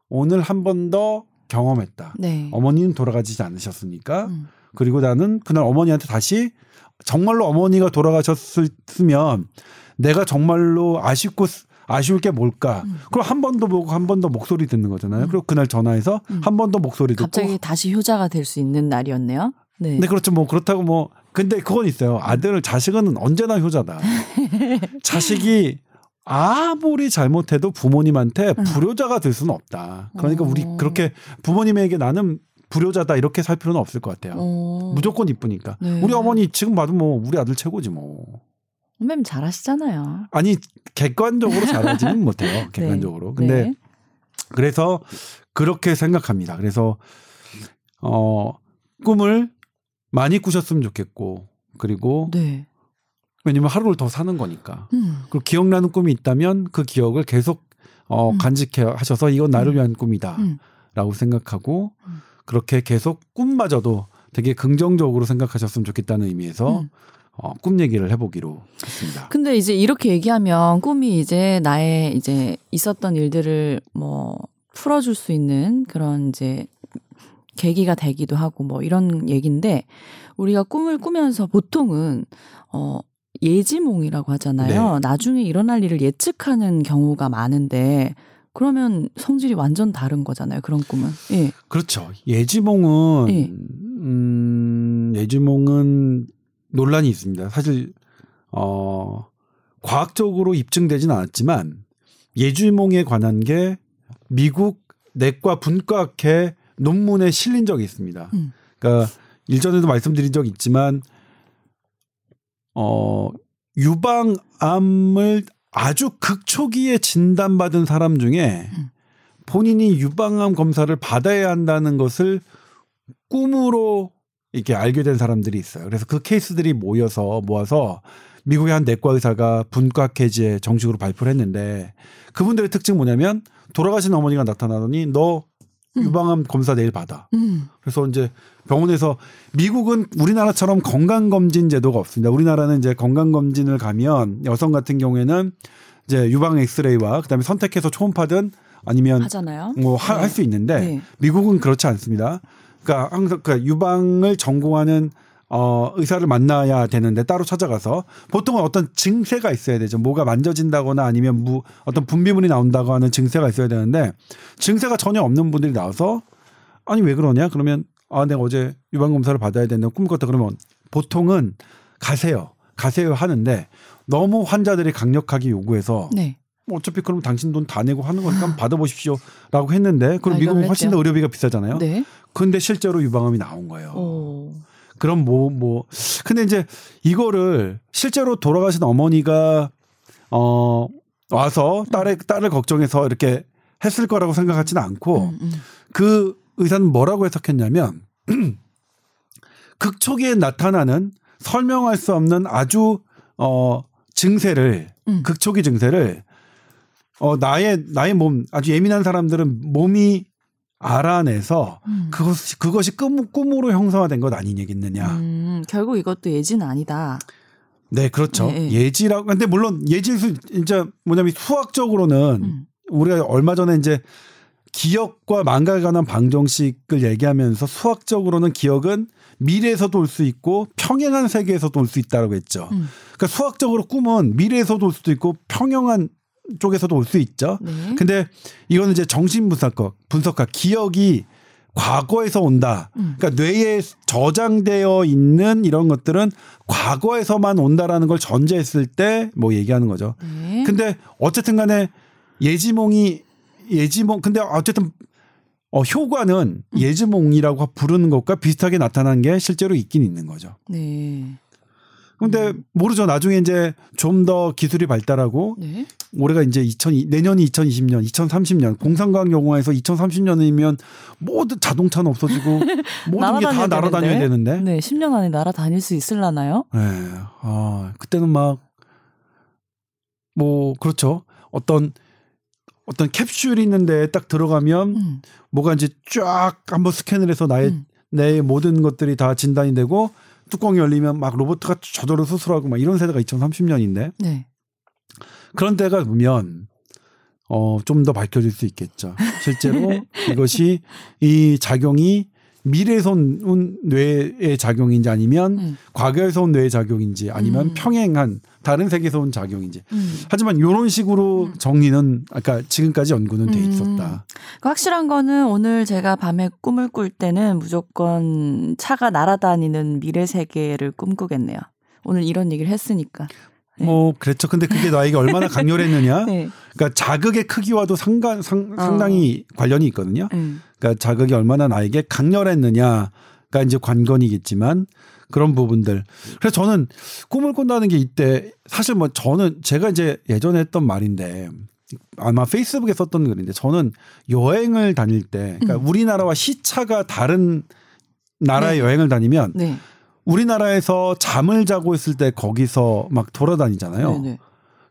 [0.10, 2.14] 오늘 한 번 더 경험했다.
[2.18, 2.48] 네.
[2.54, 4.26] 어머니는 돌아가시지 않으셨으니까.
[4.28, 4.48] 음.
[4.74, 6.52] 그리고 나는 그날 어머니한테 다시
[7.04, 9.48] 정말로 어머니가 돌아가셨으면
[9.98, 12.84] 내가 정말로 아쉽고 쓰- 아쉬울 게 뭘까?
[12.86, 13.00] 음.
[13.12, 15.24] 그럼 한 번 더 보고 한 번 더 목소리 듣는 거잖아요.
[15.24, 15.28] 음.
[15.28, 16.42] 그리고 그날 전화해서 음.
[16.44, 17.26] 한번 더 목소리 듣고.
[17.26, 19.54] 갑자기 다시 효자가 될 수 있는 날이었네요.
[19.80, 19.98] 네.
[20.00, 20.32] 네, 그렇죠.
[20.32, 22.20] 뭐 그렇다고 뭐 근데 그건 있어요.
[22.22, 24.00] 아들 자식은 언제나 효자다.
[25.04, 25.80] 자식이
[26.24, 28.64] 아무리 잘못해도 부모님한테 음.
[28.64, 30.12] 불효자가 될 수는 없다.
[30.18, 30.78] 그러니까 우리 어.
[30.78, 31.14] 그렇게
[31.44, 32.40] 부모님에게 나는
[32.70, 34.36] 불효자다 이렇게 살 필요는 없을 것 같아요.
[34.38, 34.92] 어.
[34.96, 35.78] 무조건 이쁘니까.
[35.82, 36.00] 네.
[36.02, 38.26] 우리 어머니 지금 봐도 뭐 우리 아들 최고지 뭐.
[39.02, 40.28] 선배님 잘하시잖아요.
[40.30, 40.56] 아니
[40.94, 42.70] 객관적으로 잘하지는 못해요.
[42.72, 43.34] 객관적으로.
[43.34, 43.74] 근데 네.
[44.50, 45.00] 그래서
[45.54, 46.56] 그렇게 생각합니다.
[46.56, 46.98] 그래서
[48.02, 48.54] 어
[49.04, 49.50] 꿈을
[50.12, 51.48] 많이 꾸셨으면 좋겠고
[51.80, 52.68] 그리고 네.
[53.44, 54.88] 왜냐면 하루를 더 사는 거니까.
[54.94, 55.18] 음.
[55.32, 57.64] 그리고 기억나는 꿈이 있다면 그 기억을 계속
[58.08, 58.38] 어 음.
[58.38, 59.76] 간직해 하셔서 이건 나를 음.
[59.76, 60.48] 위한 꿈이다라고
[61.10, 61.12] 음.
[61.12, 62.22] 생각하고 음.
[62.46, 66.90] 그렇게 계속 꿈마저도 되게 긍정적으로 생각하셨으면 좋겠다는 의미에서 음.
[67.38, 69.30] 어, 꿈 얘기를 해보기로 했습니다.
[69.30, 74.38] 근데 이제 이렇게 얘기하면 꿈이 이제 나의 이제 있었던 일들을 뭐
[74.74, 76.68] 풀어줄 수 있는 그런 이제
[77.56, 79.86] 계기가 되기도 하고 뭐 이런 얘기인데
[80.38, 82.26] 우리가 꿈을 꾸면서 보통은
[82.74, 83.00] 어
[83.42, 84.94] 예지몽이라고 하잖아요.
[84.94, 85.00] 네.
[85.02, 88.14] 나중에 일어날 일을 예측하는 경우가 많은데
[88.54, 90.60] 그러면 성질이 완전 다른 거잖아요.
[90.62, 91.10] 그런 꿈은.
[91.32, 91.52] 예.
[91.68, 92.10] 그렇죠.
[92.28, 93.46] 예지몽은 예.
[93.46, 96.28] 음, 예지몽은
[96.72, 97.50] 논란이 있습니다.
[97.50, 97.94] 사실
[98.52, 99.28] 어
[99.82, 101.84] 과학적으로 입증되진 않았지만
[102.38, 103.78] 예지몽에 관한 게
[104.28, 104.82] 미국
[105.14, 108.30] 내과 분과학회 논문에 실린 적이 있습니다.
[108.34, 108.54] 음.
[108.80, 109.12] 그러니까
[109.48, 111.02] 일전에도 말씀드린 적 있지만
[112.74, 113.30] 어
[113.78, 118.90] 유방암을 아주 극초기에 진단받은 사람 중에 음.
[119.46, 122.42] 본인이 유방암 검사를 받아야 한다는 것을
[123.30, 124.12] 꿈으로
[124.54, 125.86] 이렇게 알게 된 사람들이 있어요.
[125.86, 128.02] 그래서 그 케이스들이 모여서 모아서
[128.44, 131.94] 미국의 한 내과 의사가 분과케지에 정식으로 발표를 했는데
[132.34, 133.42] 그분들의 특징 뭐냐면
[133.74, 135.44] 돌아가신 어머니가 나타나더니 너
[135.96, 137.28] 유방암 검사 내일 받아.
[137.34, 137.68] 음.
[137.82, 138.32] 그래서 이제
[138.68, 139.18] 병원에서
[139.54, 142.32] 미국은 우리나라처럼 건강검진 제도가 없습니다.
[142.32, 145.52] 우리나라는 이제 건강검진을 가면 여성 같은 경우에는
[146.08, 148.52] 이제 유방 엑스레이와 그다음에 선택해서 초음파든
[148.86, 149.74] 아니면 하잖아요.
[149.78, 151.02] 뭐 할수 있는데 네.
[151.20, 152.42] 미국은 그렇지 않습니다.
[152.84, 155.12] 그러니까 항상 그 유방을 전공하는
[155.54, 159.98] 어 의사를 만나야 되는데 따로 찾아가서 보통은 어떤 증세가 있어야 되죠.
[159.98, 164.14] 뭐가 만져진다거나 아니면 무 어떤 분비물이 나온다고 하는 증세가 있어야 되는데
[164.58, 166.22] 증세가 전혀 없는 분들이 나와서
[166.86, 167.50] 아니 왜 그러냐?
[167.50, 170.56] 그러면 아 내가 어제 유방 검사를 받아야 된다 꿈 꿨다 그러면
[170.90, 171.56] 보통은
[172.00, 172.52] 가세요.
[172.78, 173.68] 가세요 하는데
[174.06, 176.38] 너무 환자들이 강력하게 요구해서 네.
[176.66, 180.90] 뭐 어차피 그럼 당신 돈 다 내고 하는 거니까 받아보십시오라고 했는데 그럼 미국은 훨씬.
[180.92, 181.78] 더 의료비가 비싸잖아요.
[181.80, 182.06] 네.
[182.34, 183.92] 근데 실제로 유방암이 나온 거예요.
[183.92, 184.54] 오.
[184.98, 185.86] 그럼 뭐 뭐
[186.26, 186.66] 근데 이제
[187.04, 189.72] 이거를 실제로 돌아가신 어머니가
[190.30, 190.88] 어
[191.32, 193.44] 와서 딸의 딸을 걱정해서 이렇게
[193.84, 195.52] 했을 거라고 생각하지는 않고 음, 음.
[195.92, 198.02] 그 의사는 뭐라고 해석했냐면
[199.80, 203.00] 극초기에 나타나는 설명할 수 없는 아주
[203.38, 205.24] 어 증세를 음.
[205.24, 206.24] 극초기 증세를
[207.20, 210.26] 어 나의 나의 몸 아주 예민한 사람들은 몸이
[210.82, 212.08] 알아내서 음.
[212.12, 215.08] 그것 그것이 꿈, 꿈으로 형성화된 것 아니겠느냐.
[215.18, 217.20] 음, 결국 이것도 예지는 아니다.
[217.90, 218.48] 네, 그렇죠.
[218.48, 218.72] 네, 네.
[218.72, 222.66] 예지라고 근데 물론 예지수 이제 뭐냐면 수학적으로는 음.
[222.90, 224.00] 우리가 얼마 전에 이제
[224.72, 229.08] 기억과 망각에 관한 방정식을 얘기하면서 수학적으로는 기억은
[229.40, 232.70] 미래에서도 올 수 있고 평행한 세계에서도 올 수 있다라고 했죠.
[232.72, 232.88] 음.
[233.18, 236.10] 그러니까 수학적으로 꿈은 미래에서도 올 수도 있고 평행한
[236.60, 237.58] 쪽에서도 올 수 있죠.
[237.62, 237.72] 네.
[237.98, 238.28] 근데
[238.70, 241.26] 이거는 이제 정신 분석학, 분석학 기억이
[241.74, 242.90] 과거에서 온다.
[242.98, 243.16] 음.
[243.18, 246.32] 그러니까 뇌에 저장되어 있는 이런 것들은
[246.68, 250.16] 과거에서만 온다라는 걸 전제했을 때 뭐 얘기하는 거죠.
[250.22, 250.64] 네.
[250.66, 251.90] 근데 어쨌든 간에
[252.42, 253.22] 예지몽이
[253.70, 254.92] 예지몽 근데 어쨌든
[255.72, 256.78] 어 효과는 음.
[256.78, 260.56] 예지몽이라고 부르는 것과 비슷하게 나타난 게 실제로 있긴 있는 거죠.
[260.68, 261.38] 네.
[262.22, 262.64] 근데 음.
[262.74, 263.06] 모르죠.
[263.08, 265.88] 나중에 이제 좀 더 기술이 발달하고 네.
[266.16, 270.78] 올해가 이제 2000 내년이 2020년, 2030년 공상과학 연구원에서 2030년이면
[271.18, 272.60] 모든 자동차는 없어지고
[273.10, 274.62] 모든 게다 날아다녀야 날아다녀야 되는데.
[274.62, 274.78] 네.
[274.78, 276.66] 10년 안에 날아다닐 수 있을라나요?
[276.74, 276.80] 네.
[277.42, 278.60] 아, 그때는 막,
[280.36, 281.24] 뭐, 그렇죠.
[281.50, 281.92] 어떤,
[282.86, 285.22] 어떤 캡슐이 있는데 딱 들어가면 음.
[285.50, 287.86] 뭐가 이제 쫙 한번 스캔을 해서 나의, 음.
[288.12, 290.12] 내 모든 것들이 다 진단이 되고
[290.52, 294.46] 뚜껑이 열리면 막 로봇가 저절로 수술하고 막 이런 세대가 2030년인데 네.
[295.56, 296.68] 그런 때가 보면
[297.50, 299.16] 어, 좀 더 밝혀질 수 있겠죠.
[299.44, 299.92] 실제로
[300.32, 300.80] 이것이
[301.20, 302.28] 이 작용이
[302.64, 305.78] 미래에서 온 뇌의 작용인지 아니면 음.
[305.94, 307.74] 과거에서 온 뇌의 작용인지 아니면 음.
[307.76, 309.84] 평행한 다른 세계에서 온 작용인지.
[309.92, 310.20] 음.
[310.30, 311.54] 하지만 이런 식으로 음.
[311.58, 313.70] 정리는 아까 지금까지 연구는 돼 음.
[313.70, 314.26] 있었다.
[314.60, 321.58] 그 확실한 거는 오늘 제가 밤에 꿈을 꿀 때는 무조건 차가 날아다니는 미래 세계를 꿈꾸겠네요.
[322.04, 323.28] 오늘 이런 얘기를 했으니까.
[323.78, 323.86] 네.
[323.86, 324.48] 뭐 그랬죠.
[324.48, 326.26] 근데 그게 나에게 얼마나 강렬했느냐?
[326.26, 326.50] 네.
[326.74, 330.28] 그러니까 자극의 크기와도 상관, 상, 상당히 관련이 있거든요.
[330.34, 330.62] 음.
[330.80, 333.12] 그러니까 자극이 얼마나 나에게 강렬했느냐
[333.52, 334.86] 가 이제 관건이겠지만
[335.32, 336.04] 그런 부분들.
[336.40, 336.88] 그래서 저는
[337.30, 341.50] 꿈을 꾼다는 게 이때 사실 뭐 저는 제가 이제 예전에 했던 말인데
[342.18, 343.92] 아마 페이스북에 썼던 글인데 저는
[344.30, 345.88] 여행을 다닐 때 그러니까 음.
[345.88, 347.64] 우리나라와 시차가 다른
[348.40, 348.86] 나라의 네.
[348.86, 349.78] 여행을 다니면 네.
[350.26, 354.20] 우리나라에서 잠을 자고 있을 때 거기서 막 돌아다니잖아요.
[354.20, 354.38] 네네.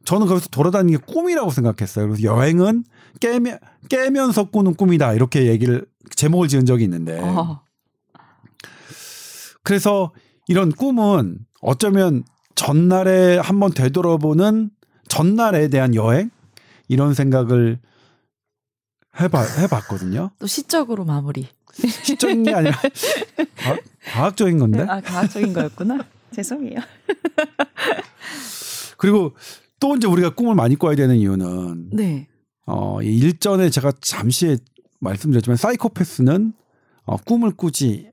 [0.04, 2.08] 저는 거기서 돌아다니는 게 꿈이라고 생각했어요.
[2.08, 2.84] 그래서 여행은
[3.20, 5.12] 깨면, 깨면서 꾸는 꿈이다.
[5.12, 5.86] 이렇게 얘기를,
[6.16, 7.20] 제목을 지은 적이 있는데.
[7.22, 7.60] 아,
[9.62, 10.12] 그래서
[10.50, 12.24] 이런 꿈은 어쩌면
[12.56, 14.70] 전날에 한번 되돌아보는
[15.06, 16.28] 전날에 대한 여행?
[16.88, 17.78] 이런 생각을
[19.20, 20.32] 해봐, 해봤거든요.
[20.40, 21.46] 또 시적으로 마무리.
[22.02, 22.76] 시적인 게 아니라
[23.58, 24.84] 과, 과학적인 건데.
[24.88, 26.04] 아, 과학적인 거였구나.
[26.34, 26.80] 죄송해요.
[28.96, 29.36] 그리고
[29.78, 32.26] 또 이제 우리가 꿈을 많이 꿔야 되는 이유는 네.
[32.66, 34.58] 어, 이 일전에 제가 잠시
[34.98, 36.54] 말씀드렸지만 사이코패스는
[37.04, 38.10] 어, 꿈을 꾸지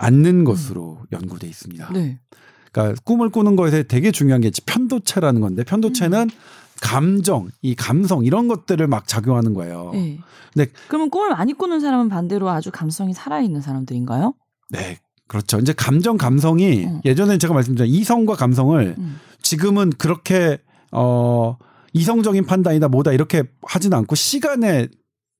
[0.00, 1.92] 않는 것으로 연구돼 있습니다.
[1.92, 2.18] 네.
[2.72, 6.30] 그러니까 꿈을 꾸는 것에 되게 중요한 게 편도체라는 건데 편도체는
[6.80, 9.90] 감정, 이 감성 이런 것들을 막 작용하는 거예요.
[9.92, 10.18] 네.
[10.54, 14.34] 근데- 그러면 꿈을 많이 꾸는 사람은 반대로 아주 감성이 살아 있는 사람들인가요?
[14.70, 14.98] 네.
[15.26, 15.58] 그렇죠.
[15.58, 17.00] 이제 감정, 감성이 음.
[17.04, 19.20] 예전에 제가 말씀드린 이성과 감성을 음.
[19.42, 20.58] 지금은 그렇게
[20.90, 21.56] 어
[21.92, 24.88] 이성적인 판단이다 뭐다 이렇게 하지는 않고 시간에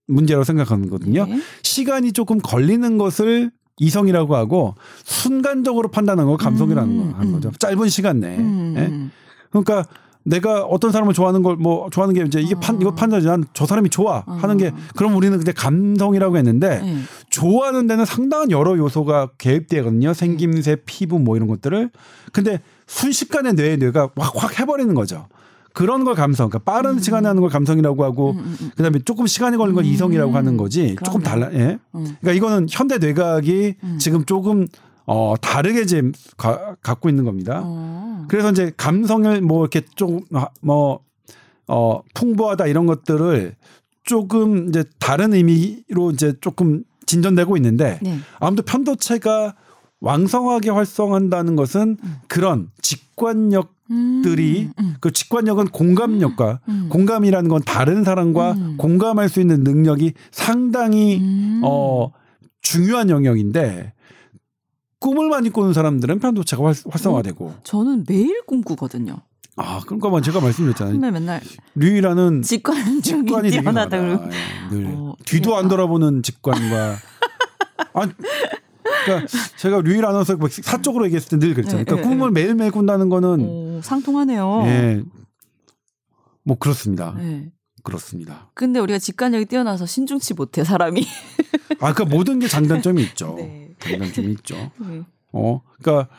[0.07, 1.27] 문제라고 생각하거든요.
[1.27, 1.41] 네.
[1.63, 3.51] 시간이 조금 걸리는 것을
[3.81, 4.75] 이성이라고 하고
[5.05, 7.33] 순간적으로 판단하는 걸 감성이라는 음, 거 하는 음.
[7.41, 7.51] 거죠.
[7.59, 8.37] 짧은 시간 내에.
[8.37, 8.83] 음, 예?
[8.87, 9.11] 음.
[9.51, 9.85] 그러니까
[10.23, 13.89] 내가 어떤 사람을 좋아하는 걸 뭐 좋아하는 게 이제 이게 판 이거 판단이지 난저 사람이
[13.89, 16.99] 좋아 하는 게 그럼 우리는 그때 감성이라고 했는데 네.
[17.31, 20.13] 좋아하는 데는 상당한 여러 요소가 개입되거든요.
[20.13, 21.91] 생김새, 피부 뭐 이런 것들을.
[22.33, 25.27] 근데 순식간에 뇌에 뇌가 확확 해버리는 거죠.
[25.73, 26.49] 그런 걸 감성.
[26.51, 26.99] 그러니까 빠른 음.
[26.99, 28.37] 시간에 하는 걸 감성이라고 하고
[28.77, 30.97] 그다음에 조금 시간이 걸리는 걸 이성이라고 하는 거지.
[31.05, 31.25] 조금 그러네.
[31.25, 31.51] 달라.
[31.55, 31.79] 예.
[31.95, 32.05] 음.
[32.21, 34.67] 그러니까 이거는 현대 뇌과학이 지금 조금
[35.07, 37.63] 어 다르게 지금 가- 갖고 있는 겁니다.
[37.65, 38.27] 어.
[38.29, 41.01] 그래서 이제 감성을 뭐 이렇게 좀뭐
[41.69, 43.55] 어, 풍부하다 이런 것들을
[44.03, 48.19] 조금 이제 다른 의미로 이제 조금 진전되고 있는데 네.
[48.41, 49.55] 아무튼 편도체가
[50.01, 51.97] 왕성하게 활성한다는 것은
[52.29, 53.73] 그런 직관력
[54.23, 56.89] 들이 음, 그 직관력은 공감력과 음.
[56.91, 58.77] 공감이라는 건 다른 사람과 음.
[58.77, 61.61] 공감할 수 있는 능력이 상당히 음.
[61.65, 62.13] 어
[62.63, 63.93] 중요한 영역인데
[65.01, 69.17] 꿈을 많이 꾸는 사람들은 편도체가 활, 활성화되고 저는 매일 꿈꾸거든요.
[69.57, 70.95] 아 그러니까 제가 말씀드렸잖아요.
[70.95, 71.41] 선배 맨날
[71.75, 74.19] 류이라는 직관력이 직관이 뛰어나다 예,
[74.71, 75.69] 늘 어, 뒤도 안 아.
[75.69, 76.97] 돌아보는 직관과
[77.95, 78.09] 아
[79.05, 79.27] 그러니까
[79.57, 81.79] 제가 류일 아나운서 뭐 사적으로 얘기했을 때 늘 그랬잖아요.
[81.81, 84.63] 네, 그러니까 네, 꿈을 매일매일 꾼다는 거는 오, 상통하네요.
[84.67, 85.03] 예.
[86.45, 87.15] 뭐 그렇습니다.
[87.17, 87.51] 네.
[87.83, 88.51] 그렇습니다.
[88.55, 91.07] 근데 우리가 직관력이 뛰어나서 신중치 못해 사람이.
[91.81, 93.35] 아, 그러니까 모든 게 장단점이 있죠.
[93.39, 93.71] 네.
[93.79, 94.71] 장단점이 있죠.
[94.79, 95.03] 네.
[95.33, 96.13] 어, 그러니까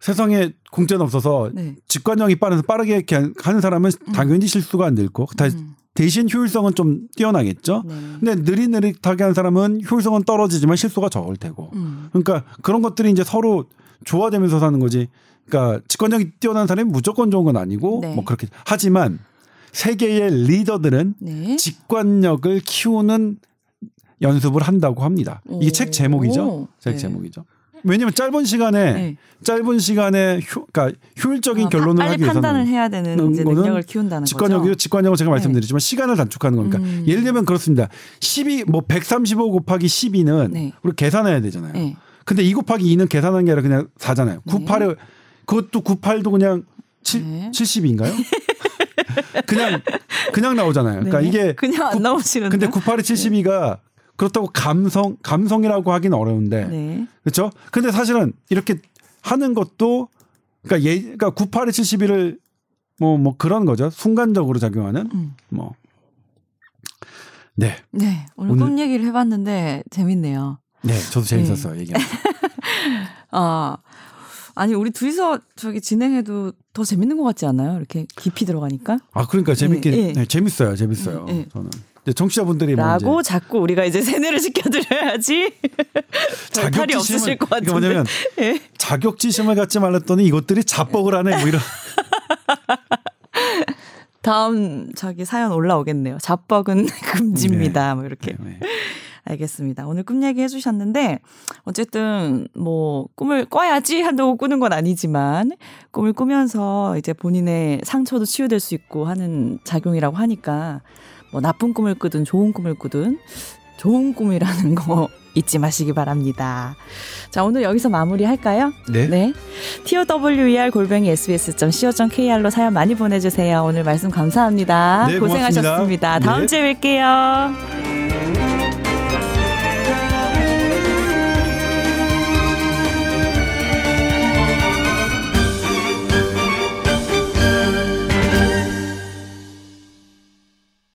[0.00, 1.76] 세상에 공짜는 없어서 네.
[1.88, 3.04] 직관력이 빠르서 빠르게
[3.42, 5.26] 하는 사람은 당연히 실수가 안될 거.
[5.36, 5.75] 다- 음.
[5.96, 7.82] 대신 효율성은 좀 뛰어나겠죠.
[7.86, 7.94] 네.
[8.20, 11.70] 근데 느릿느릿하게 하는 사람은 효율성은 떨어지지만 실수가 적을 테고.
[11.74, 12.08] 음.
[12.12, 13.64] 그러니까 그런 것들이 이제 서로
[14.04, 15.08] 조화되면서 사는 거지.
[15.46, 18.14] 그러니까 직관력이 뛰어난 사람이 무조건 좋은 건 아니고 네.
[18.14, 19.18] 뭐 그렇게 하지만
[19.72, 21.56] 세계의 리더들은 네.
[21.56, 23.38] 직관력을 키우는
[24.22, 25.42] 연습을 한다고 합니다.
[25.60, 25.70] 이게 오.
[25.70, 26.68] 책 제목이죠.
[26.78, 26.98] 책 네.
[26.98, 27.44] 제목이죠.
[27.86, 29.16] 왜냐면 짧은 시간에 네.
[29.42, 34.24] 짧은 시간에 효, 그러니까 효율적인 아, 결론을 빨리 하기 위해서는 판단을 해야 되는 능력을 키운다는
[34.24, 34.74] 직관력이 거죠.
[34.76, 35.32] 직관력은 제가 네.
[35.32, 37.04] 말씀드렸지만 시간을 단축하는 거니까 음.
[37.06, 37.88] 예를 들면 그렇습니다.
[38.20, 40.72] 12 뭐 135 곱하기 12는 네.
[40.82, 41.72] 우리 계산해야 되잖아요.
[41.72, 41.96] 네.
[42.24, 44.42] 근데 2 곱하기 2는 계산하는 게 아니라 그냥 4잖아요.
[44.44, 44.96] 98에
[45.46, 46.64] 그것도 98도 그냥
[47.04, 47.50] 7, 네.
[47.52, 48.12] 70인가요?
[49.46, 49.80] 그냥
[50.32, 51.00] 그냥 나오잖아요.
[51.00, 51.28] 그러니까 네.
[51.28, 52.56] 이게 그냥 안 나오시는데.
[52.56, 53.78] 근데 98에 72가
[54.16, 57.06] 그렇다고 감성 감성이라고 하긴 어려운데 네.
[57.22, 57.50] 그렇죠?
[57.70, 58.76] 근데 사실은 이렇게
[59.22, 60.08] 하는 것도
[60.62, 62.38] 그러니까 예 그러니까 98에 71을
[62.98, 63.90] 뭐뭐 그런 거죠.
[63.90, 65.34] 순간적으로 작용하는 음.
[65.50, 65.74] 뭐
[67.54, 67.76] 네.
[67.90, 68.26] 네.
[68.36, 70.58] 오늘, 오늘- 꿈 얘기를 해 봤는데 재밌네요.
[70.82, 71.78] 네, 저도 재밌었어요.
[71.80, 72.06] 얘기하면.
[73.32, 73.76] 아.
[74.58, 77.76] 아니 우리 둘이서 저기 진행해도 더 재밌는 것 같지 않아요?
[77.76, 78.98] 이렇게 깊이 들어가니까.
[79.12, 80.12] 아, 그러니까 재밌게 예, 예.
[80.14, 80.74] 네, 재밌어요.
[80.76, 81.26] 재밌어요.
[81.28, 81.46] 예, 예.
[81.52, 81.70] 저는.
[82.06, 85.52] 근데 청취자분들이 뭐 라고 이제 자꾸 우리가 이제 세뇌를 시켜드려야지
[86.54, 87.72] 별 탈이 없으실 것 같은데.
[87.72, 88.06] 뭐냐면
[88.38, 88.60] 예.
[88.78, 91.60] 자격지심을 갖지 말랬더니 이것들이 자뻑을 하네 뭐 이런
[94.22, 96.18] 다음 저기 사연 올라오겠네요.
[96.18, 97.96] 잡벅은 금지입니다.
[97.96, 98.36] 뭐 이렇게.
[98.38, 98.68] 네, 네.
[99.24, 99.88] 알겠습니다.
[99.88, 101.18] 오늘 꿈 얘기 해주셨는데,
[101.64, 105.50] 어쨌든, 뭐, 꿈을 꿔야지 한다고 꾸는 건 아니지만,
[105.90, 110.82] 꿈을 꾸면서 이제 본인의 상처도 치유될 수 있고 하는 작용이라고 하니까,
[111.30, 113.18] 뭐, 나쁜 꿈을 꾸든 좋은 꿈을 꾸든,
[113.76, 116.74] 좋은 꿈이라는 거 잊지 마시기 바랍니다.
[117.30, 118.72] 자, 오늘 여기서 마무리 할까요?
[118.88, 119.06] 네.
[119.06, 119.34] 네.
[119.84, 123.62] TOWER 골뱅이 sbs.co.kr로 사연 많이 보내주세요.
[123.62, 125.08] 오늘 말씀 감사합니다.
[125.08, 125.70] 네, 고생하셨습니다.
[125.70, 126.18] 고맙습니다.
[126.20, 126.46] 다음 네.
[126.46, 128.55] 주에 뵐게요.